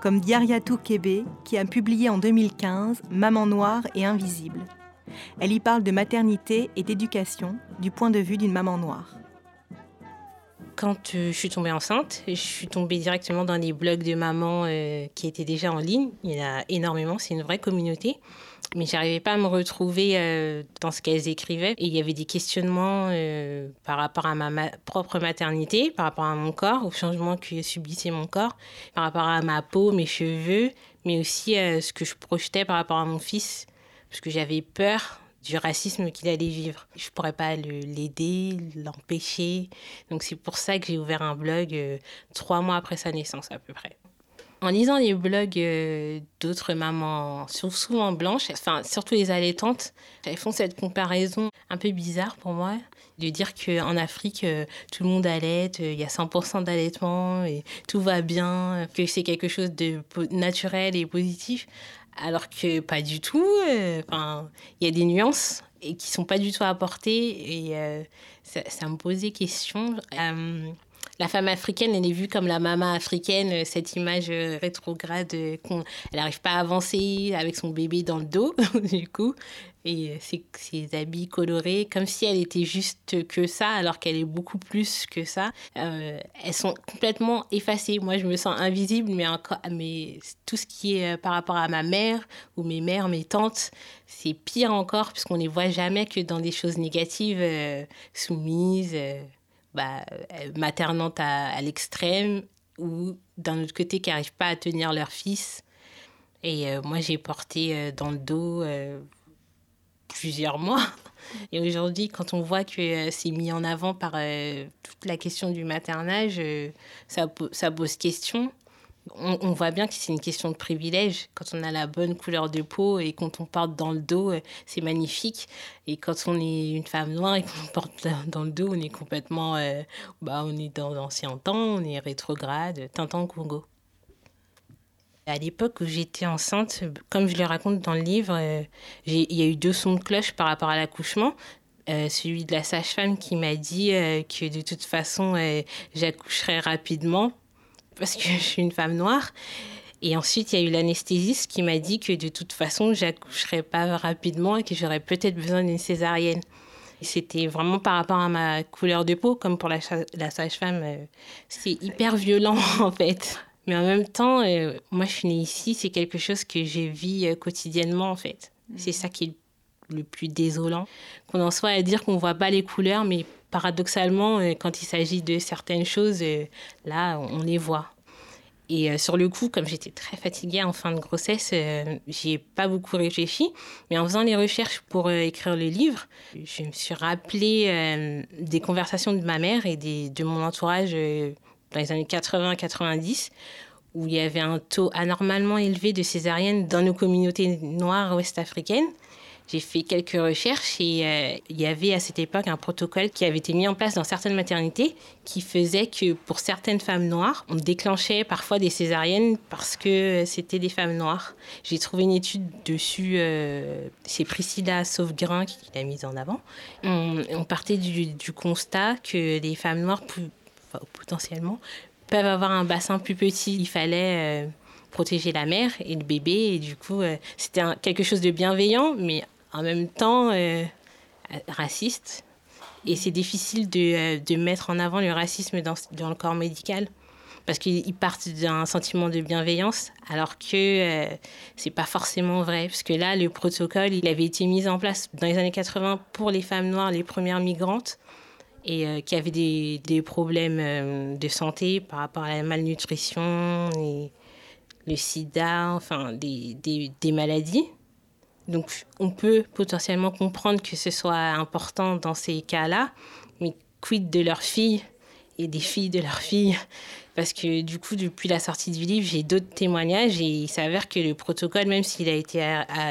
[0.00, 4.60] comme Diariatou Kébé, qui a publié en 2015 Maman noire et invisible.
[5.40, 9.16] Elle y parle de maternité et d'éducation du point de vue d'une maman noire.
[10.76, 14.64] Quand euh, je suis tombée enceinte, je suis tombée directement dans les blogs de mamans
[14.64, 16.10] euh, qui étaient déjà en ligne.
[16.24, 18.16] Il y en a énormément, c'est une vraie communauté.
[18.76, 21.74] Mais j'arrivais pas à me retrouver euh, dans ce qu'elles écrivaient.
[21.78, 23.10] Et il y avait des questionnements
[23.84, 28.10] par rapport à ma, propre maternité, par rapport à mon corps, au changement que subissait
[28.10, 28.56] mon corps,
[28.94, 30.70] par rapport à ma peau, mes cheveux,
[31.04, 33.66] mais aussi ce que je projetais par rapport à mon fils
[34.10, 36.86] parce que j'avais peur du racisme qu'il allait vivre.
[36.96, 39.70] Je ne pourrais pas l'aider, l'empêcher.
[40.10, 41.96] Donc c'est pour ça que j'ai ouvert un blog euh,
[42.34, 43.96] trois mois après sa naissance à peu près.
[44.62, 49.94] En lisant les blogs euh, d'autres mamans, souvent blanches, enfin surtout les allaitantes,
[50.26, 52.76] elles font cette comparaison un peu bizarre pour moi,
[53.18, 57.64] de dire qu'en Afrique, euh, tout le monde allaite, il y a 100% d'allaitement et
[57.88, 61.66] tout va bien, que c'est quelque chose de naturel et positif,
[62.16, 63.46] alors que pas du tout.
[63.68, 67.76] Euh, enfin, il y a des nuances et qui sont pas du tout apportées et
[67.76, 68.02] euh,
[68.42, 69.96] ça, me posait question.
[70.18, 70.70] Euh,
[71.20, 76.18] la femme africaine, elle est vue comme la maman africaine, cette image rétrograde qu'on, elle
[76.18, 78.54] n'arrive pas à avancer avec son bébé dans le dos,
[78.90, 79.34] du coup
[79.84, 84.58] et ses, habits colorés, comme si elle était juste que ça, alors qu'elle est beaucoup
[84.58, 85.52] plus que ça.
[85.76, 87.98] Euh, elles sont complètement effacées.
[87.98, 91.56] Moi, je me sens invisible, mais, encore, mais tout ce qui est euh, par rapport
[91.56, 92.20] à ma mère
[92.56, 93.70] ou mes mères, mes tantes,
[94.06, 98.96] c'est pire encore, puisqu'on ne les voit jamais que dans des choses négatives, euh, soumises,
[99.74, 100.04] bah,
[100.56, 102.42] maternantes à, l'extrême,
[102.78, 105.62] ou d'un autre côté qui n'arrivent pas à tenir leur fils.
[106.42, 108.64] Et moi, j'ai porté dans le dos
[110.08, 110.86] plusieurs mois.
[111.52, 115.16] Et aujourd'hui, quand on voit que euh, c'est mis en avant par euh, toute la
[115.16, 116.70] question du maternage, euh,
[117.08, 118.52] ça, ça pose question.
[119.16, 121.28] On, voit bien que c'est une question de privilège.
[121.34, 124.32] Quand on a la bonne couleur de peau et quand on porte dans le dos,
[124.66, 125.48] c'est magnifique.
[125.86, 128.88] Et quand on est une femme noire et qu'on porte dans le dos, on est
[128.88, 129.54] complètement.
[130.22, 133.64] bah, on est dans l'ancien temps, on est rétrograde, Tintin Congo.
[135.30, 138.62] À l'époque où j'étais enceinte, comme je le raconte dans le livre, euh,
[139.06, 141.34] il y a eu deux sons de cloche par rapport à l'accouchement.
[141.88, 145.34] Euh, celui de la sage-femme qui m'a dit euh, que de toute façon,
[145.94, 147.32] j'accoucherais rapidement
[148.00, 149.30] parce que je suis une femme noire.
[150.02, 153.62] Et ensuite, il y a eu l'anesthésiste qui m'a dit que de toute façon, j'accoucherais
[153.62, 156.40] pas rapidement et que j'aurais peut-être besoin d'une césarienne.
[157.02, 159.78] C'était vraiment par rapport à ma couleur de peau, comme pour la,
[160.14, 161.06] la sage-femme.
[161.48, 163.38] c'est hyper violent, en fait.
[163.66, 166.80] Mais en même temps, euh, moi, je suis née ici, c'est quelque chose que je
[166.80, 168.52] vis euh, quotidiennement, en fait.
[168.76, 169.34] C'est ça qui est
[169.94, 170.86] le plus désolant.
[171.26, 174.86] Qu'on en soit à dire qu'on voit pas les couleurs, mais paradoxalement, euh, quand il
[174.86, 176.22] s'agit de certaines choses,
[176.84, 177.86] là, on les voit.
[178.68, 181.52] Et sur le coup, comme j'étais très fatiguée en fin de grossesse,
[182.06, 183.52] j'ai pas beaucoup réfléchi.
[183.90, 189.12] Mais en faisant les recherches pour écrire le livre, je me suis rappelé des conversations
[189.12, 193.30] de ma mère et de mon entourage dans les années 80-90,
[193.94, 198.86] où il y avait un taux anormalement élevé de césariennes dans nos communautés noires ouest-africaines.
[199.50, 203.24] J'ai fait quelques recherches et euh, il y avait à cette époque un protocole qui
[203.24, 207.44] avait été mis en place dans certaines maternités qui faisait que pour certaines femmes noires,
[207.48, 211.34] on déclenchait parfois des césariennes parce que c'était des femmes noires.
[211.64, 216.40] J'ai trouvé une étude dessus, euh, c'est Priscilla Sauvegrain qui l'a mise en avant.
[216.84, 220.02] On, partait du, constat que les femmes noires
[220.92, 221.58] potentiellement,
[222.06, 223.56] peuvent avoir un bassin plus petit.
[223.56, 224.48] Il fallait euh,
[224.92, 226.52] protéger la mère et le bébé.
[226.54, 227.02] Et du coup,
[227.36, 230.64] c'était quelque chose de bienveillant, mais en même temps euh,
[231.48, 232.24] raciste.
[232.86, 235.74] Et c'est difficile de, de, mettre en avant le racisme dans,
[236.08, 236.88] le corps médical
[237.46, 241.08] parce qu'ils partent d'un sentiment de bienveillance, alors que
[241.56, 242.68] c'est pas forcément vrai.
[242.68, 246.00] Parce que là, le protocole, il avait été mis en place dans les années 80
[246.12, 247.98] pour les femmes noires, les premières migrantes
[248.64, 253.70] et euh, qui avaient des, problèmes euh, de santé par rapport à la malnutrition
[254.86, 257.64] le sida, enfin des, maladies.
[258.50, 262.90] Donc on peut potentiellement comprendre que ce soit important dans ces cas-là,
[263.40, 264.82] mais quid de leurs filles
[265.38, 266.56] et des filles de leurs filles
[267.14, 270.88] Parce que du coup, depuis la sortie du livre, j'ai d'autres témoignages et il s'avère
[270.88, 272.38] que le protocole, même s'il a été,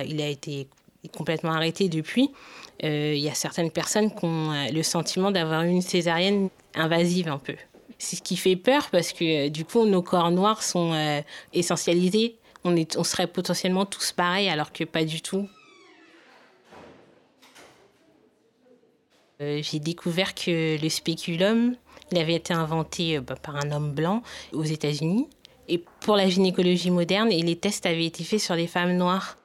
[0.07, 0.67] il a été
[1.15, 2.31] complètement arrêté depuis,
[2.83, 7.27] euh, il y a certaines personnes qui ont euh, le sentiment d'avoir une césarienne invasive
[7.27, 7.55] un peu.
[7.97, 11.21] C'est ce qui fait peur parce que euh, du coup, nos corps noirs sont
[11.53, 12.35] essentialisés.
[12.63, 15.47] On, serait potentiellement tous pareils alors que pas du tout.
[19.39, 21.75] J'ai découvert que le spéculum,
[22.17, 25.27] avait été inventé bah, par un homme blanc aux États-Unis
[25.67, 29.37] Et pour la gynécologie moderne, les tests avaient été faits sur les femmes noires.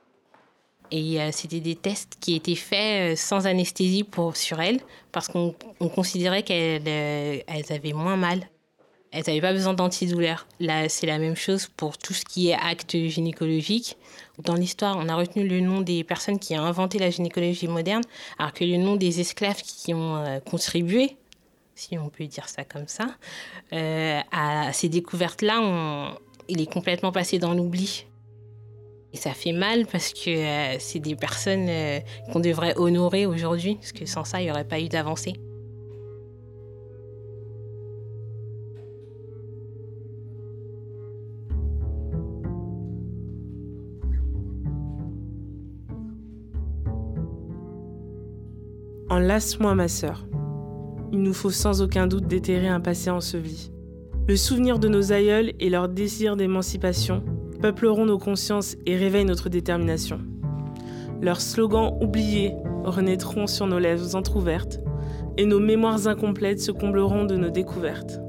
[0.90, 4.80] Et euh, c'était des tests qui étaient faits euh, sans anesthésie sur elles,
[5.12, 5.54] parce qu'on
[5.94, 8.48] considérait qu'elles euh, elles avaient moins mal.
[9.14, 10.46] Elles n'avaient pas besoin d'antidouleurs.
[10.58, 13.96] Là, c'est la même chose pour tout ce qui est acte gynécologique.
[14.42, 18.02] Dans l'histoire, on a retenu le nom des personnes qui ont inventé la gynécologie moderne,
[18.38, 21.16] alors que le nom des esclaves qui ont contribué,
[21.76, 23.06] si on peut dire ça comme ça,
[23.70, 28.06] à ces découvertes-là, il est complètement passé dans l'oubli.
[29.14, 32.00] Et ça fait mal parce que euh, c'est des personnes euh,
[32.32, 35.34] qu'on devrait honorer aujourd'hui, parce que sans ça, il n'y aurait pas eu d'avancée.
[49.14, 50.26] Enlace-moi, ma sœur.
[51.12, 53.70] Il nous faut sans aucun doute déterrer un passé enseveli.
[54.26, 57.22] Le souvenir de nos aïeuls et leur désir d'émancipation
[57.62, 60.18] peupleront nos consciences et réveillent notre détermination.
[61.22, 64.80] Leurs slogans oubliés renaîtront sur nos lèvres entr'ouvertes
[65.36, 68.20] et nos mémoires incomplètes se combleront de nos découvertes.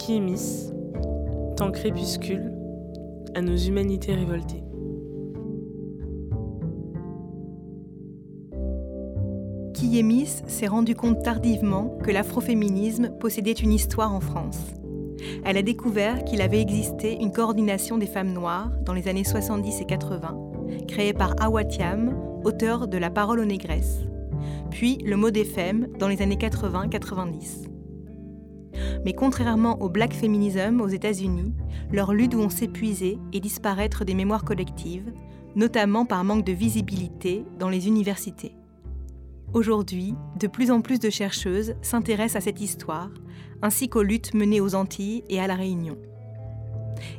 [0.00, 0.70] Qui émisse,
[1.56, 2.52] tant crépuscule,
[3.34, 4.67] à nos humanités révoltées.
[9.78, 14.58] Qui s'est rendu compte tardivement que l'afroféminisme possédait une histoire en France.
[15.44, 19.80] Elle a découvert qu'il avait existé une coordination des femmes noires dans les années 70
[19.80, 20.36] et 80,
[20.88, 22.12] créée par Awatiam,
[22.44, 24.00] auteur de La parole aux négresses,
[24.72, 27.68] puis le mot des femmes dans les années 80-90.
[29.04, 31.54] Mais contrairement au black feminism aux États-Unis,
[31.92, 35.12] leurs luttes vont s'épuiser et disparaître des mémoires collectives,
[35.54, 38.56] notamment par manque de visibilité dans les universités.
[39.54, 43.10] Aujourd'hui, de plus en plus de chercheuses s'intéressent à cette histoire,
[43.62, 45.96] ainsi qu'aux luttes menées aux Antilles et à La Réunion.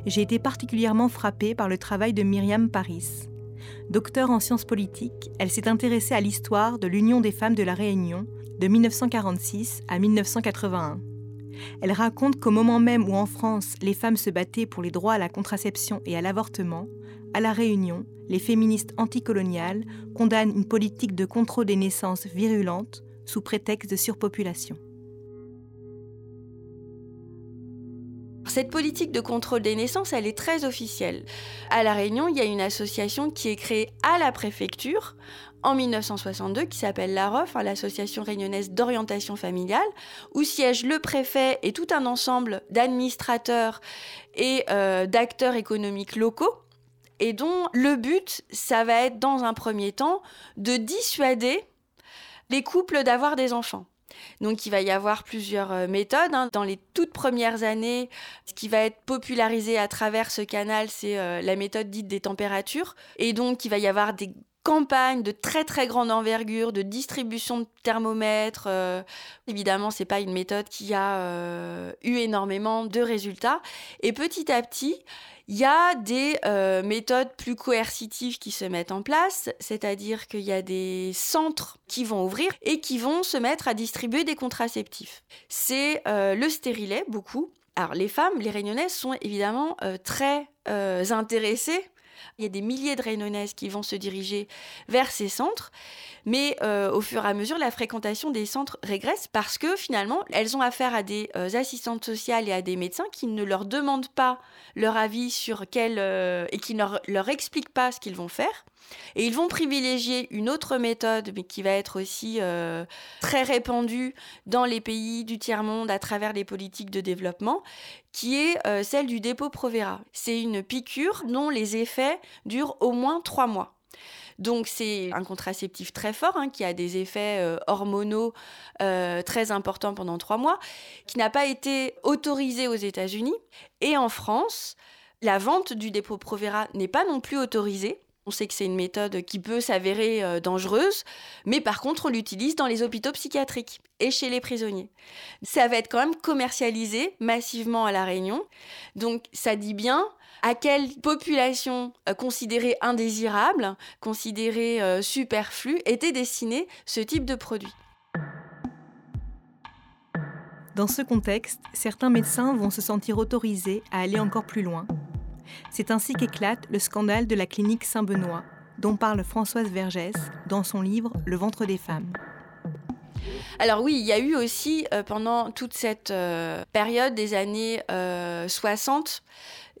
[0.06, 3.28] J'ai été particulièrement frappée par le travail de Myriam Paris.
[3.90, 7.74] Docteur en sciences politiques, elle s'est intéressée à l'histoire de l'Union des femmes de La
[7.74, 8.26] Réunion
[8.60, 11.00] de 1946 à 1981.
[11.82, 15.14] Elle raconte qu'au moment même où en France les femmes se battaient pour les droits
[15.14, 16.86] à la contraception et à l'avortement,
[17.34, 23.40] à La Réunion, les féministes anticoloniales condamnent une politique de contrôle des naissances virulente sous
[23.40, 24.76] prétexte de surpopulation.
[28.46, 31.24] Cette politique de contrôle des naissances, elle est très officielle.
[31.70, 35.14] À La Réunion, il y a une association qui est créée à la préfecture
[35.62, 39.86] en 1962 qui s'appelle l'AROF, hein, l'Association réunionnaise d'orientation familiale,
[40.34, 43.80] où siège le préfet et tout un ensemble d'administrateurs
[44.34, 46.54] et euh, d'acteurs économiques locaux
[47.20, 50.22] et dont le but, ça va être dans un premier temps
[50.56, 51.62] de dissuader
[52.48, 53.86] les couples d'avoir des enfants.
[54.40, 56.34] Donc il va y avoir plusieurs euh, méthodes.
[56.34, 56.48] Hein.
[56.52, 58.10] Dans les toutes premières années,
[58.46, 62.20] ce qui va être popularisé à travers ce canal, c'est euh, la méthode dite des
[62.20, 62.96] températures.
[63.18, 64.30] Et donc il va y avoir des
[64.62, 68.64] campagnes de très très grande envergure de distribution de thermomètres.
[68.66, 69.02] Euh,
[69.46, 73.62] évidemment, c'est pas une méthode qui a eu énormément de résultats.
[74.02, 75.02] Et petit à petit,
[75.50, 80.42] il y a des euh, méthodes plus coercitives qui se mettent en place, c'est-à-dire qu'il
[80.42, 84.36] y a des centres qui vont ouvrir et qui vont se mettre à distribuer des
[84.36, 85.24] contraceptifs.
[85.48, 87.50] C'est euh, le stérilet, beaucoup.
[87.74, 91.84] Alors les femmes, les réunionnaises sont évidemment euh, très intéressées
[92.38, 94.48] il y a des milliers de Réunionnaises qui vont se diriger
[94.88, 95.70] vers ces centres,
[96.26, 100.22] mais euh, au fur et à mesure, la fréquentation des centres régresse parce que finalement,
[100.30, 103.64] elles ont affaire à des euh, assistantes sociales et à des médecins qui ne leur
[103.64, 104.40] demandent pas
[104.76, 108.64] leur avis sur quel euh, et qui ne leur, expliquent pas ce qu'ils vont faire.
[109.14, 112.40] Et ils vont privilégier une autre méthode, mais qui va être aussi
[113.20, 114.14] très répandue
[114.46, 117.62] dans les pays du tiers-monde à travers les politiques de développement,
[118.12, 120.00] qui est euh, celle du dépôt Provera.
[120.12, 123.74] C'est une piqûre dont les effets durent au moins trois mois.
[124.38, 128.32] Donc c'est un contraceptif très fort hein, qui a des effets euh, hormonaux
[128.78, 130.58] très importants pendant trois mois,
[131.06, 133.34] qui n'a pas été autorisé aux États-Unis.
[133.82, 134.76] Et en France,
[135.22, 138.00] la vente du dépôt Provera n'est pas non plus autorisée.
[138.26, 141.04] On sait que c'est une méthode qui peut s'avérer euh, dangereuse,
[141.46, 144.90] mais par contre, on l'utilise dans les hôpitaux psychiatriques et chez les prisonniers.
[145.42, 148.42] Ça va être quand même commercialisé massivement à La Réunion.
[148.94, 150.06] Donc, ça dit bien
[150.42, 157.72] à quelle population euh, considérée indésirable, considérée euh, superflue, était destiné ce type de produit.
[160.76, 164.86] Dans ce contexte, certains médecins vont se sentir autorisés à aller encore plus loin
[165.70, 168.44] c'est ainsi qu'éclate le scandale de la clinique Saint-Benoît,
[168.78, 170.14] dont parle Françoise Vergès
[170.46, 172.12] dans son livre Le ventre des femmes.
[173.58, 176.12] Alors oui, il y a eu aussi pendant toute cette
[176.72, 177.82] période des années
[178.48, 179.22] 60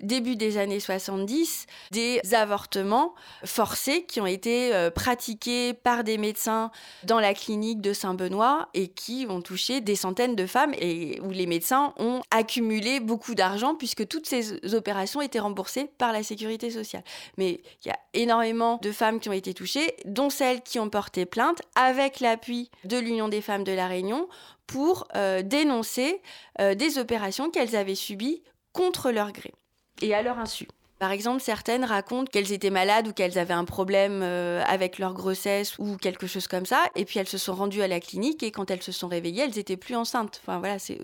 [0.02, 6.70] début des années 70, des avortements forcés qui ont été euh, pratiqués par des médecins
[7.04, 11.30] dans la clinique de Saint-Benoît et qui ont touché des centaines de femmes et où
[11.30, 16.70] les médecins ont accumulé beaucoup d'argent puisque toutes ces opérations étaient remboursées par la sécurité
[16.70, 17.04] sociale.
[17.36, 20.90] Mais il y a énormément de femmes qui ont été touchées, dont celles qui ont
[20.90, 24.28] porté plainte avec l'appui de l'Union des femmes de la Réunion
[24.66, 26.22] pour euh, dénoncer
[26.60, 28.42] euh, des opérations qu'elles avaient subies
[28.72, 29.52] contre leur gré
[30.00, 30.66] et à leur insu.
[31.00, 35.14] Par exemple, certaines racontent qu'elles étaient malades ou qu'elles avaient un problème euh, avec leur
[35.14, 38.42] grossesse ou quelque chose comme ça, et puis elles se sont rendues à la clinique
[38.42, 40.42] et quand elles se sont réveillées, elles étaient plus enceintes.
[40.42, 40.98] Enfin voilà, c'est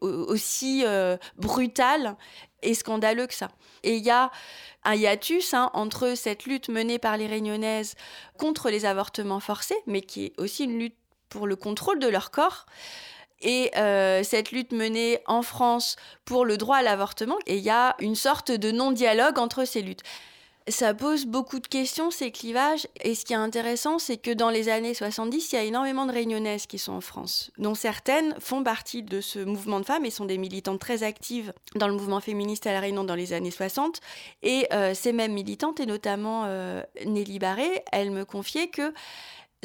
[0.00, 2.16] aussi euh, brutal
[2.62, 3.48] et scandaleux que ça.
[3.84, 4.32] Et il y a
[4.82, 7.94] un hiatus hein, entre cette lutte menée par les Réunionnaises
[8.38, 10.96] contre les avortements forcés, mais qui est aussi une lutte
[11.28, 12.66] pour le contrôle de leur corps
[13.42, 17.38] et euh, cette lutte menée en France pour le droit à l'avortement.
[17.46, 20.02] Et il y a une sorte de non-dialogue entre ces luttes.
[20.68, 22.88] Ça pose beaucoup de questions, ces clivages.
[23.00, 26.06] Et ce qui est intéressant, c'est que dans les années 70, il y a énormément
[26.06, 30.04] de réunionnaises qui sont en France, dont certaines font partie de ce mouvement de femmes
[30.04, 33.32] et sont des militantes très actives dans le mouvement féministe à La Réunion dans les
[33.32, 34.00] années 60.
[34.42, 38.92] Et euh, ces mêmes militantes, et notamment euh, Nelly Barré, elle me confiait que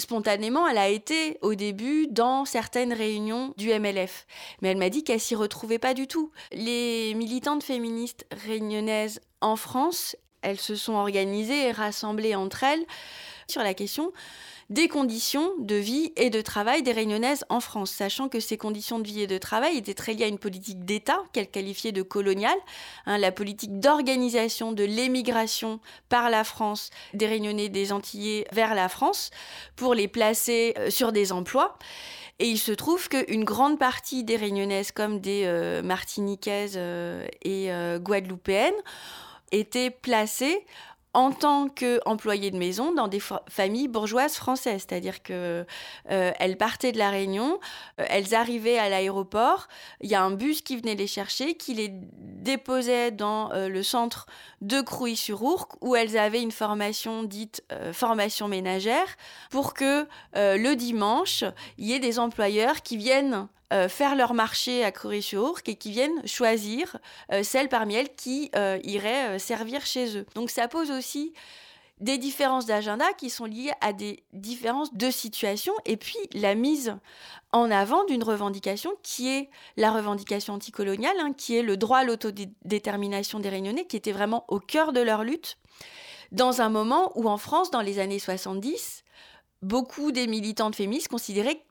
[0.01, 4.25] spontanément, elle a été au début dans certaines réunions du MLF.
[4.61, 6.31] Mais elle m'a dit qu'elle s'y retrouvait pas du tout.
[6.51, 12.85] Les militantes féministes réunionnaises en France, elles se sont organisées et rassemblées entre elles
[13.47, 14.11] sur la question
[14.71, 18.99] des conditions de vie et de travail des réunionnaises en France, sachant que ces conditions
[18.99, 22.01] de vie et de travail étaient très liées à une politique d'État qu'elle qualifiait de
[22.01, 22.57] coloniale,
[23.05, 28.87] hein, la politique d'organisation de l'émigration par la France des réunionnais des Antillais vers la
[28.87, 29.29] France
[29.75, 31.77] pour les placer euh, sur des emplois.
[32.39, 37.69] Et il se trouve qu'une grande partie des réunionnaises comme des euh, martiniquaises euh, et
[37.99, 38.73] guadeloupéennes
[39.51, 40.65] étaient placées
[41.13, 45.65] en tant qu'employées de maison dans des familles bourgeoises françaises, c'est-à-dire que
[46.09, 47.59] euh, elles partaient de la Réunion,
[47.99, 49.67] euh, elles arrivaient à l'aéroport,
[49.99, 53.83] il y a un bus qui venait les chercher, qui les déposait dans euh, le
[53.83, 54.25] centre
[54.61, 59.07] de Crouy-sur-Ourcq où elles avaient une formation dite formation ménagère
[59.49, 61.43] pour que le dimanche,
[61.77, 65.91] il y ait des employeurs qui viennent euh, faire leur marché à Corée-sur-Ourcq et qui
[65.91, 66.97] viennent choisir
[67.31, 70.25] euh, celles parmi elles qui euh, iraient servir chez eux.
[70.35, 71.33] Donc ça pose aussi
[72.01, 76.95] des différences d'agenda qui sont liées à des différences de situation et puis la mise
[77.51, 82.03] en avant d'une revendication qui est la revendication anticoloniale, hein, qui est le droit à
[82.03, 85.57] l'autodétermination des Réunionnais, qui était vraiment au cœur de leur lutte,
[86.31, 89.03] dans un moment où en France, dans les années 70,
[89.61, 91.63] beaucoup des militantes féministes considéraient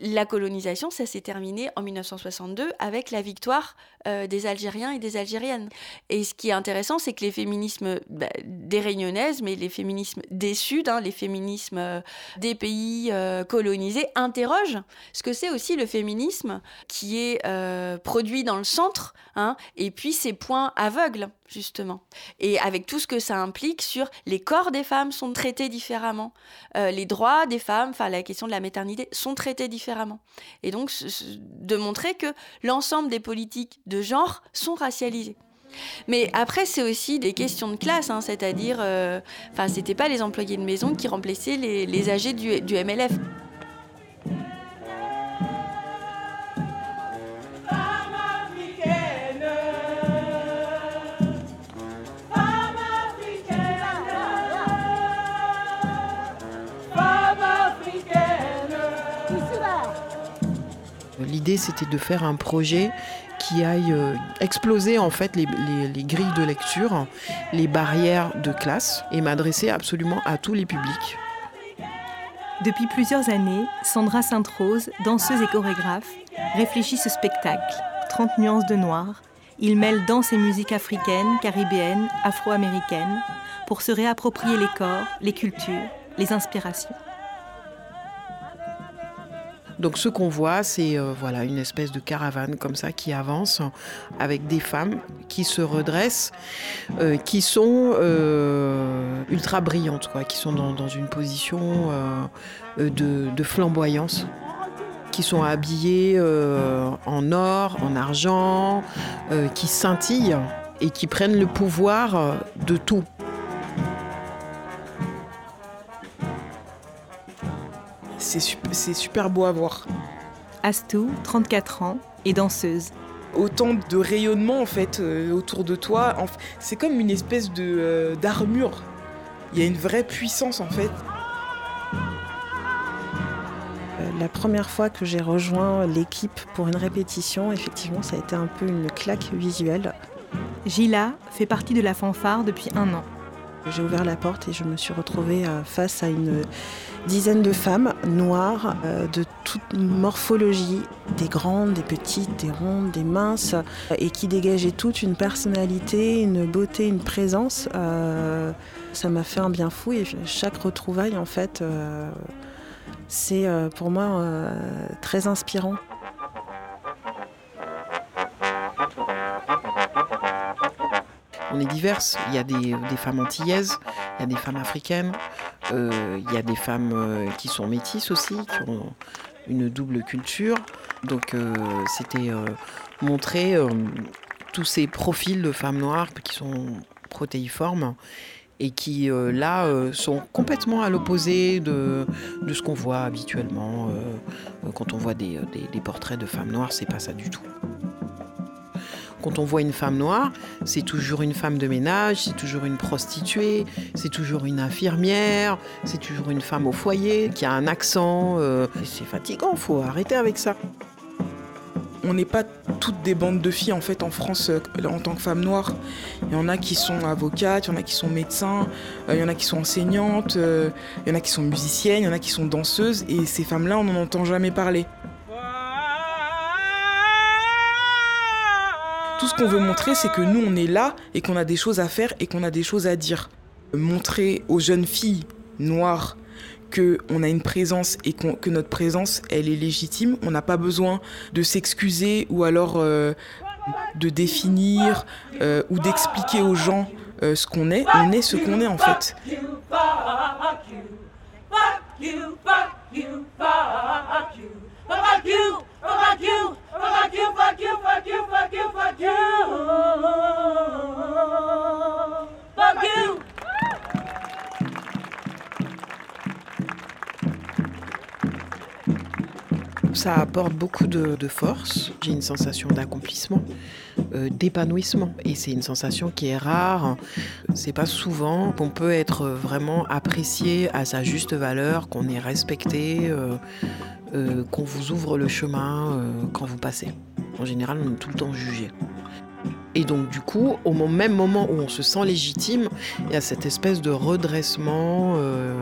[0.00, 3.76] la colonisation, ça s'est terminé en 1962 avec la victoire
[4.06, 5.68] euh, des Algériens et des Algériennes.
[6.08, 10.22] Et ce qui est intéressant, c'est que les féminismes bah, des Réunionnaises, mais les féminismes
[10.30, 12.00] des Suds, hein, les féminismes euh,
[12.38, 14.82] des pays euh, colonisés, interrogent
[15.12, 17.42] ce que c'est aussi le féminisme qui est
[18.02, 22.00] produit dans le centre, hein, et puis ces points aveugles justement.
[22.40, 26.32] Et avec tout ce que ça implique sur les corps des femmes sont traités différemment,
[26.74, 30.20] les droits des femmes, enfin la question de la maternité sont traités différemment.
[30.62, 30.90] Et donc
[31.40, 32.32] de montrer que
[32.62, 35.36] l'ensemble des politiques de genre sont racialisés.
[36.08, 39.20] Mais après, c'est aussi des questions de classe, hein, c'est-à-dire, euh,
[39.52, 43.12] enfin, c'était pas les employés de maison qui remplaçaient les, les âgés du MLF.
[61.42, 62.92] L'idée, c'était de faire un projet
[63.40, 67.08] qui aille euh, exploser en fait les, grilles de lecture,
[67.52, 71.18] les barrières de classe et m'adresser absolument à tous les publics.
[72.64, 76.06] Depuis plusieurs années, Sandra Sainte-Rose, danseuse et chorégraphe,
[76.54, 77.74] réfléchit ce spectacle,
[78.08, 79.20] 30 nuances de noir.
[79.58, 83.20] Il mêle danse et musique africaine, caribéenne, afro-américaine,
[83.66, 86.94] pour se réapproprier les corps, les cultures, les inspirations.
[89.82, 93.60] Donc ce qu'on voit, c'est euh, voilà une espèce de caravane comme ça qui avance
[94.20, 96.30] avec des femmes qui se redressent,
[97.00, 101.90] euh, qui sont euh, ultra brillantes, qui sont dans, une position
[102.78, 104.24] de, flamboyance
[105.10, 108.84] qui sont habillées en or, en argent,
[109.56, 110.36] qui scintillent
[110.80, 113.02] et qui prennent le pouvoir de tout.
[118.40, 119.86] C'est super beau à voir.
[120.62, 122.90] Astou, 34 ans, est danseuse.
[123.34, 126.14] Autant de rayonnement en fait euh, autour de toi,
[126.60, 128.82] c'est comme une espèce de euh, d'armure.
[129.52, 130.90] Il y a une vraie puissance en fait.
[134.00, 138.36] Euh, la première fois que j'ai rejoint l'équipe pour une répétition, effectivement, ça a été
[138.36, 139.94] un peu une claque visuelle.
[140.66, 143.04] Gila fait partie de la fanfare depuis un an.
[143.70, 146.42] J'ai ouvert la porte et je me suis retrouvée euh, face à une
[147.06, 150.82] dizaine de femmes noires euh, de toute morphologie,
[151.16, 153.54] des grandes, des petites, des rondes, des minces,
[153.98, 157.68] et qui dégageaient toute une personnalité, une beauté, une présence.
[158.92, 161.62] ça m'a fait un bien fou et chaque retrouvaille, en fait,
[163.12, 165.74] c'est euh, pour moi euh, très inspirant.
[171.52, 172.16] On est diverses.
[172.28, 173.78] Il y a des, femmes antillaises,
[174.18, 175.12] il y a des femmes africaines,
[175.72, 178.92] euh, il y a des femmes qui sont métisses aussi, qui ont
[179.48, 180.56] une double culture.
[181.04, 181.34] Donc
[181.98, 182.30] c'était
[183.00, 183.56] montrer
[184.52, 186.80] tous ces profils de femmes noires qui sont
[187.10, 187.94] protéiformes
[188.62, 192.06] et qui euh, là euh, sont complètement à l'opposé de,
[192.52, 193.88] ce qu'on voit habituellement.
[193.90, 195.40] Euh, quand on voit des,
[195.72, 197.42] des, portraits de femmes noires, c'est pas ça du tout.
[199.22, 200.32] Quand on voit une femme noire,
[200.64, 203.64] c'est toujours une femme de ménage, c'est toujours une prostituée,
[203.94, 208.38] c'est toujours une infirmière, c'est toujours une femme au foyer qui a un accent.
[208.84, 210.56] c'est fatigant, faut arrêter avec ça
[212.04, 212.44] on n'est pas
[212.80, 215.74] toutes des bandes de filles en fait en France euh, en tant que femme noire.
[216.26, 218.66] Il y en a qui sont avocates, il y en a qui sont médecins,
[219.08, 220.70] euh, il y en a qui sont enseignantes, euh,
[221.06, 223.24] il y en a qui sont musiciennes, il y en a qui sont danseuses et
[223.26, 224.86] ces femmes-là on n'en entend jamais parler.
[229.22, 231.54] Tout ce qu'on veut montrer c'est que nous on est là et qu'on a des
[231.54, 233.30] choses à faire et qu'on a des choses à dire.
[233.72, 235.22] Montrer aux jeunes filles
[235.60, 236.16] noires
[236.74, 240.16] qu'on a une présence et que notre présence, elle est légitime.
[240.24, 241.00] On n'a pas besoin
[241.34, 243.14] de s'excuser ou alors euh,
[243.94, 245.06] de définir
[245.40, 246.90] euh, ou d'expliquer aux gens
[247.22, 247.84] euh, ce qu'on est.
[247.94, 249.14] On est ce qu'on est en fait.
[270.02, 271.92] Ça apporte beaucoup de, force.
[272.02, 273.40] J'ai une sensation d'accomplissement,
[274.30, 275.14] d'épanouissement.
[275.24, 276.96] Et c'est une sensation qui est rare.
[277.54, 283.10] C'est pas souvent qu'on peut être vraiment apprécié à sa juste valeur, qu'on est respecté,
[283.10, 283.36] euh,
[284.14, 286.88] euh, qu'on vous ouvre le chemin quand vous passez.
[287.38, 288.70] En général, on est tout le temps jugé.
[289.74, 292.68] Et donc du coup, au même moment où on se sent légitime,
[293.06, 295.54] il y a cette espèce de redressement, euh,